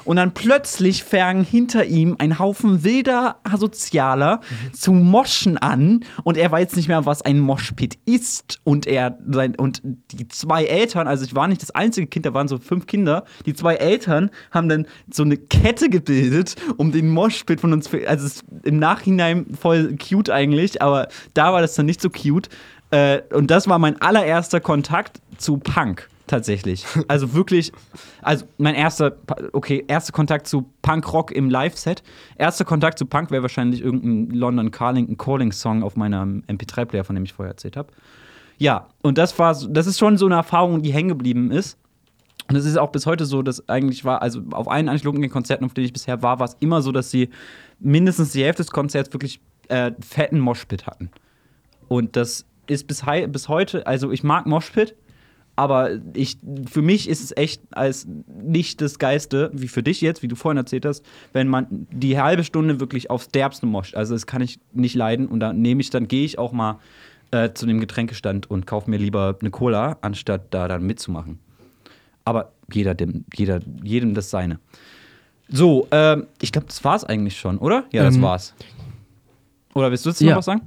Und 0.03 0.15
dann 0.15 0.33
plötzlich 0.33 1.03
fangen 1.03 1.43
hinter 1.43 1.85
ihm 1.85 2.15
ein 2.19 2.39
Haufen 2.39 2.83
wilder 2.83 3.37
Asozialer 3.43 4.41
zu 4.73 4.91
moschen 4.91 5.57
an. 5.57 6.03
Und 6.23 6.37
er 6.37 6.51
weiß 6.51 6.75
nicht 6.75 6.87
mehr, 6.87 7.05
was 7.05 7.21
ein 7.21 7.39
Moshpit 7.39 7.97
ist. 8.05 8.59
Und 8.63 8.87
er 8.87 9.17
sein, 9.27 9.55
und 9.55 9.81
die 9.83 10.27
zwei 10.27 10.65
Eltern, 10.65 11.07
also 11.07 11.23
ich 11.23 11.35
war 11.35 11.47
nicht 11.47 11.61
das 11.61 11.71
einzige 11.71 12.07
Kind, 12.07 12.25
da 12.25 12.33
waren 12.33 12.47
so 12.47 12.57
fünf 12.57 12.87
Kinder. 12.87 13.25
Die 13.45 13.53
zwei 13.53 13.75
Eltern 13.75 14.31
haben 14.51 14.69
dann 14.69 14.87
so 15.11 15.23
eine 15.23 15.37
Kette 15.37 15.89
gebildet, 15.89 16.55
um 16.77 16.91
den 16.91 17.09
Moshpit 17.09 17.61
von 17.61 17.73
uns. 17.73 17.89
Also 18.07 18.41
im 18.63 18.79
Nachhinein 18.79 19.45
voll 19.59 19.95
cute 19.97 20.29
eigentlich, 20.29 20.81
aber 20.81 21.07
da 21.33 21.53
war 21.53 21.61
das 21.61 21.75
dann 21.75 21.85
nicht 21.85 22.01
so 22.01 22.09
cute. 22.09 22.49
Äh, 22.89 23.21
und 23.33 23.51
das 23.51 23.67
war 23.67 23.79
mein 23.79 24.01
allererster 24.01 24.59
Kontakt 24.59 25.21
zu 25.37 25.57
Punk 25.57 26.07
tatsächlich. 26.31 26.85
Also 27.07 27.33
wirklich, 27.33 27.71
also 28.21 28.45
mein 28.57 28.75
erster, 28.75 29.17
okay, 29.53 29.83
erster 29.87 30.13
Kontakt 30.13 30.47
zu 30.47 30.65
Punk-Rock 30.81 31.31
im 31.31 31.49
Live-Set. 31.49 32.03
Erster 32.37 32.65
Kontakt 32.65 32.97
zu 32.97 33.05
Punk 33.05 33.31
wäre 33.31 33.41
wahrscheinlich 33.41 33.81
irgendein 33.81 34.35
London 34.35 34.71
Carlington 34.71 35.17
Calling-Song 35.17 35.83
auf 35.83 35.95
meinem 35.95 36.43
MP3-Player, 36.47 37.03
von 37.03 37.15
dem 37.15 37.25
ich 37.25 37.33
vorher 37.33 37.51
erzählt 37.51 37.77
habe. 37.77 37.91
Ja, 38.57 38.87
und 39.01 39.17
das 39.17 39.37
war, 39.37 39.55
das 39.69 39.87
ist 39.87 39.99
schon 39.99 40.17
so 40.17 40.25
eine 40.25 40.35
Erfahrung, 40.35 40.81
die 40.81 40.93
hängen 40.93 41.09
geblieben 41.09 41.51
ist. 41.51 41.77
Und 42.47 42.55
es 42.55 42.65
ist 42.65 42.77
auch 42.77 42.91
bis 42.91 43.05
heute 43.05 43.25
so, 43.25 43.41
dass 43.41 43.67
eigentlich 43.69 44.05
war, 44.05 44.21
also 44.21 44.41
auf 44.51 44.69
allen 44.69 44.89
Antilopen-Konzerten, 44.89 45.65
auf 45.65 45.73
denen 45.73 45.85
ich 45.85 45.93
bisher 45.93 46.21
war, 46.21 46.39
war 46.39 46.47
es 46.47 46.57
immer 46.59 46.81
so, 46.81 46.91
dass 46.91 47.11
sie 47.11 47.29
mindestens 47.79 48.31
die 48.31 48.43
Hälfte 48.43 48.63
des 48.63 48.71
Konzerts 48.71 49.13
wirklich 49.13 49.41
äh, 49.67 49.91
fetten 50.01 50.39
Moshpit 50.39 50.87
hatten. 50.87 51.11
Und 51.87 52.15
das 52.15 52.45
ist 52.67 52.87
bis, 52.87 53.03
bis 53.27 53.49
heute, 53.49 53.85
also 53.85 54.11
ich 54.11 54.23
mag 54.23 54.45
Moshpit, 54.45 54.95
aber 55.61 55.91
ich, 56.15 56.39
für 56.67 56.81
mich 56.81 57.07
ist 57.07 57.23
es 57.23 57.37
echt 57.37 57.61
als 57.69 58.07
nicht 58.25 58.81
das 58.81 58.97
Geiste, 58.97 59.51
wie 59.53 59.67
für 59.67 59.83
dich 59.83 60.01
jetzt, 60.01 60.23
wie 60.23 60.27
du 60.27 60.35
vorhin 60.35 60.57
erzählt 60.57 60.87
hast, 60.87 61.05
wenn 61.33 61.47
man 61.47 61.67
die 61.91 62.19
halbe 62.19 62.43
Stunde 62.43 62.79
wirklich 62.79 63.11
aufs 63.11 63.27
Derbste 63.27 63.67
moscht. 63.67 63.93
Also 63.93 64.15
das 64.15 64.25
kann 64.25 64.41
ich 64.41 64.59
nicht 64.73 64.95
leiden 64.95 65.27
und 65.27 65.39
dann 65.39 65.61
nehme 65.61 65.81
ich, 65.81 65.91
dann 65.91 66.07
gehe 66.07 66.25
ich 66.25 66.39
auch 66.39 66.51
mal 66.51 66.79
äh, 67.29 67.51
zu 67.53 67.67
dem 67.67 67.79
Getränkestand 67.79 68.49
und 68.49 68.65
kaufe 68.65 68.89
mir 68.89 68.97
lieber 68.97 69.37
eine 69.39 69.51
Cola, 69.51 69.99
anstatt 70.01 70.45
da 70.49 70.67
dann 70.67 70.81
mitzumachen. 70.81 71.37
Aber 72.25 72.53
jeder, 72.73 72.95
dem, 72.95 73.25
jeder, 73.35 73.59
jedem 73.83 74.15
das 74.15 74.31
seine. 74.31 74.59
So, 75.47 75.87
ähm, 75.91 76.25
ich 76.41 76.51
glaube, 76.51 76.65
das 76.69 76.83
war's 76.83 77.03
eigentlich 77.03 77.37
schon, 77.37 77.59
oder? 77.59 77.83
Ja, 77.91 78.03
das 78.03 78.15
Ähm, 78.15 78.23
war's. 78.23 78.55
Oder 79.75 79.91
willst 79.91 80.07
du 80.07 80.09
jetzt 80.09 80.21
noch 80.21 80.29
ja. 80.31 80.37
was 80.37 80.45
sagen? 80.45 80.61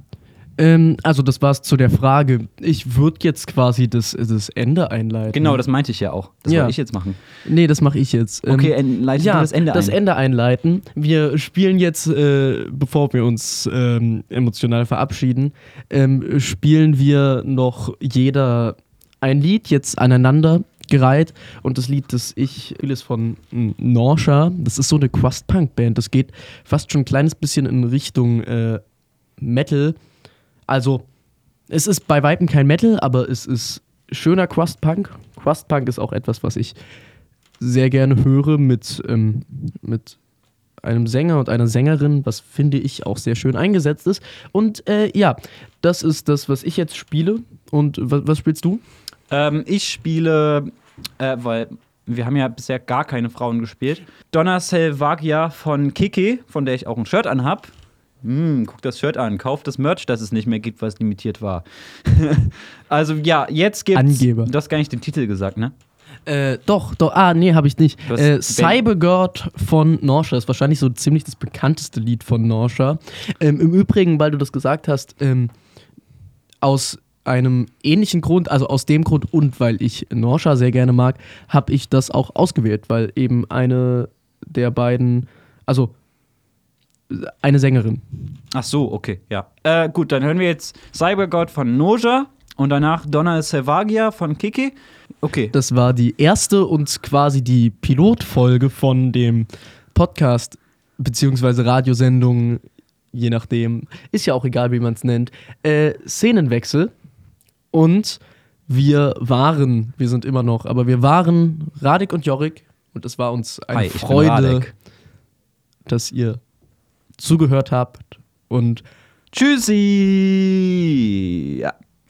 Ähm, 0.57 0.97
also, 1.03 1.21
das 1.21 1.41
war's 1.41 1.61
zu 1.61 1.75
der 1.75 1.89
Frage. 1.89 2.47
Ich 2.59 2.95
würde 2.95 3.17
jetzt 3.23 3.47
quasi 3.47 3.89
das, 3.89 4.11
das 4.17 4.49
Ende 4.49 4.91
einleiten. 4.91 5.33
Genau, 5.33 5.57
das 5.57 5.67
meinte 5.67 5.91
ich 5.91 5.99
ja 5.99 6.11
auch. 6.13 6.31
Das 6.43 6.53
Ja. 6.53 6.59
wollte 6.61 6.71
ich 6.71 6.77
jetzt 6.77 6.93
machen. 6.93 7.15
Nee, 7.45 7.67
das 7.67 7.81
mache 7.81 7.99
ich 7.99 8.13
jetzt. 8.13 8.45
Ähm, 8.47 8.53
Okay, 8.55 8.79
leite 8.81 9.23
ja, 9.23 9.39
das 9.41 9.51
Ende 9.51 9.73
ein. 9.73 9.89
Ende 9.89 10.15
einleiten. 10.15 10.81
Wir 10.95 11.37
spielen 11.37 11.77
jetzt, 11.77 12.07
äh, 12.07 12.65
bevor 12.71 13.11
wir 13.13 13.25
uns 13.25 13.69
ähm, 13.71 14.23
emotional 14.29 14.85
verabschieden, 14.85 15.51
ähm, 15.89 16.39
spielen 16.39 16.97
wir 16.99 17.43
noch 17.45 17.93
jeder 17.99 18.77
ein 19.19 19.41
Lied 19.41 19.67
jetzt 19.67 19.97
aneinander 19.99 20.61
gereiht 20.89 21.33
und 21.63 21.77
das 21.77 21.89
Lied, 21.89 22.13
das 22.13 22.31
ich 22.35 22.75
spiele, 22.77 22.93
ist 22.93 23.01
von 23.01 23.37
mm, 23.51 23.71
Norsha. 23.77 24.51
Das 24.57 24.77
ist 24.77 24.89
so 24.89 24.97
eine 24.97 25.09
Crust-Punk-Band. 25.09 25.97
Das 25.97 26.11
geht 26.11 26.31
fast 26.63 26.91
schon 26.91 27.01
ein 27.01 27.05
kleines 27.05 27.35
bisschen 27.35 27.65
in 27.65 27.83
Richtung 27.85 28.41
äh, 28.43 28.79
Metal. 29.39 29.95
Also, 30.67 31.03
es 31.67 31.87
ist 31.87 32.07
bei 32.07 32.21
Weitem 32.23 32.47
kein 32.47 32.67
Metal, 32.67 32.99
aber 32.99 33.29
es 33.29 33.45
ist 33.45 33.81
schöner 34.11 34.47
Crust-Punk. 34.47 35.09
Crust-Punk 35.41 35.87
ist 35.89 35.99
auch 35.99 36.13
etwas, 36.13 36.43
was 36.43 36.55
ich 36.55 36.75
sehr 37.59 37.89
gerne 37.89 38.23
höre 38.23 38.57
mit, 38.57 39.01
ähm, 39.07 39.41
mit 39.81 40.17
einem 40.81 41.07
Sänger 41.07 41.39
und 41.39 41.49
einer 41.49 41.67
Sängerin, 41.67 42.25
was 42.25 42.39
finde 42.39 42.77
ich 42.77 43.05
auch 43.05 43.17
sehr 43.17 43.35
schön 43.35 43.55
eingesetzt 43.55 44.07
ist. 44.07 44.21
Und 44.51 44.87
äh, 44.87 45.11
ja, 45.17 45.35
das 45.81 46.03
ist 46.03 46.29
das, 46.29 46.47
was 46.47 46.63
ich 46.63 46.77
jetzt 46.77 46.95
spiele. 46.95 47.39
Und 47.71 47.97
was, 47.99 48.37
spielst 48.37 48.63
du? 48.65 48.79
Ähm, 49.31 49.63
ich 49.65 49.87
spiele, 49.89 50.71
äh, 51.17 51.37
weil 51.39 51.69
wir 52.05 52.25
haben 52.25 52.35
ja 52.35 52.47
bisher 52.47 52.79
gar 52.79 53.03
keine 53.03 53.29
Frauen 53.29 53.59
gespielt. 53.59 54.03
Donna 54.31 54.59
Selvagia 54.59 55.49
von 55.49 55.93
Kiki, 55.93 56.39
von 56.47 56.65
der 56.65 56.75
ich 56.75 56.85
auch 56.85 56.97
ein 56.97 57.05
Shirt 57.05 57.25
anhab. 57.25 57.67
Hm, 58.23 58.65
guck 58.65 58.81
das 58.81 58.99
Shirt 58.99 59.17
an, 59.17 59.37
kauf 59.37 59.63
das 59.63 59.77
Merch, 59.77 60.05
das 60.05 60.21
es 60.21 60.31
nicht 60.31 60.47
mehr 60.47 60.59
gibt, 60.59 60.81
was 60.81 60.97
limitiert 60.99 61.41
war. 61.41 61.63
also 62.89 63.13
ja, 63.15 63.47
jetzt 63.49 63.85
gibt's. 63.85 63.99
Angeber. 63.99 64.45
Du 64.45 64.57
hast 64.57 64.69
gar 64.69 64.77
nicht 64.77 64.91
den 64.91 65.01
Titel 65.01 65.27
gesagt, 65.27 65.57
ne? 65.57 65.71
Äh, 66.25 66.57
doch, 66.65 66.95
doch, 66.95 67.13
ah, 67.13 67.33
nee, 67.33 67.53
habe 67.53 67.67
ich 67.67 67.77
nicht. 67.77 67.99
Du 68.07 68.13
hast 68.13 68.21
Äh, 68.21 68.41
Cybergird 68.41 69.49
von 69.55 69.99
Norsha 70.01 70.37
ist 70.37 70.47
wahrscheinlich 70.47 70.79
so 70.79 70.89
ziemlich 70.89 71.23
das 71.23 71.35
bekannteste 71.35 71.99
Lied 71.99 72.23
von 72.23 72.47
Norsha. 72.47 72.97
Ähm, 73.39 73.59
Im 73.59 73.73
Übrigen, 73.73 74.19
weil 74.19 74.31
du 74.31 74.37
das 74.37 74.51
gesagt 74.51 74.87
hast, 74.87 75.15
ähm, 75.19 75.49
aus 76.61 76.97
einem 77.25 77.67
ähnlichen 77.83 78.21
Grund, 78.21 78.49
also 78.49 78.67
aus 78.67 78.85
dem 78.85 79.03
Grund 79.03 79.31
und 79.33 79.59
weil 79.59 79.81
ich 79.81 80.07
Norsha 80.11 80.55
sehr 80.55 80.71
gerne 80.71 80.93
mag, 80.93 81.17
habe 81.47 81.73
ich 81.73 81.89
das 81.89 82.11
auch 82.11 82.35
ausgewählt, 82.35 82.85
weil 82.87 83.11
eben 83.15 83.49
eine 83.49 84.09
der 84.45 84.71
beiden, 84.71 85.27
also 85.65 85.93
eine 87.41 87.59
Sängerin. 87.59 88.01
Ach 88.53 88.63
so, 88.63 88.91
okay, 88.91 89.21
ja. 89.29 89.47
Äh, 89.63 89.89
gut, 89.89 90.11
dann 90.11 90.23
hören 90.23 90.39
wir 90.39 90.47
jetzt 90.47 90.77
Cybergod 90.93 91.51
von 91.51 91.77
Noja 91.77 92.27
und 92.55 92.69
danach 92.69 93.05
Donna 93.05 93.41
Selvagia 93.41 94.11
von 94.11 94.37
Kiki. 94.37 94.73
Okay. 95.21 95.49
Das 95.51 95.75
war 95.75 95.93
die 95.93 96.15
erste 96.17 96.65
und 96.65 97.01
quasi 97.03 97.43
die 97.43 97.69
Pilotfolge 97.69 98.69
von 98.69 99.11
dem 99.11 99.45
Podcast 99.93 100.57
beziehungsweise 100.97 101.65
Radiosendung, 101.65 102.59
je 103.11 103.29
nachdem, 103.29 103.83
ist 104.11 104.25
ja 104.25 104.33
auch 104.33 104.45
egal, 104.45 104.71
wie 104.71 104.79
man 104.79 104.93
es 104.93 105.03
nennt, 105.03 105.31
äh, 105.63 105.93
Szenenwechsel. 106.07 106.91
Und 107.71 108.19
wir 108.67 109.15
waren, 109.19 109.93
wir 109.97 110.09
sind 110.09 110.25
immer 110.25 110.43
noch, 110.43 110.65
aber 110.65 110.87
wir 110.87 111.01
waren 111.01 111.71
Radik 111.81 112.13
und 112.13 112.25
Jorik 112.25 112.65
und 112.93 113.05
es 113.05 113.17
war 113.19 113.33
uns 113.33 113.59
eine 113.59 113.79
Hi, 113.79 113.89
Freude, 113.89 114.65
dass 115.85 116.11
ihr 116.11 116.39
zugehört 117.17 117.71
habt 117.71 118.19
und 118.47 118.83
Tschüssi! 119.31 120.77
Ja. 121.61 121.73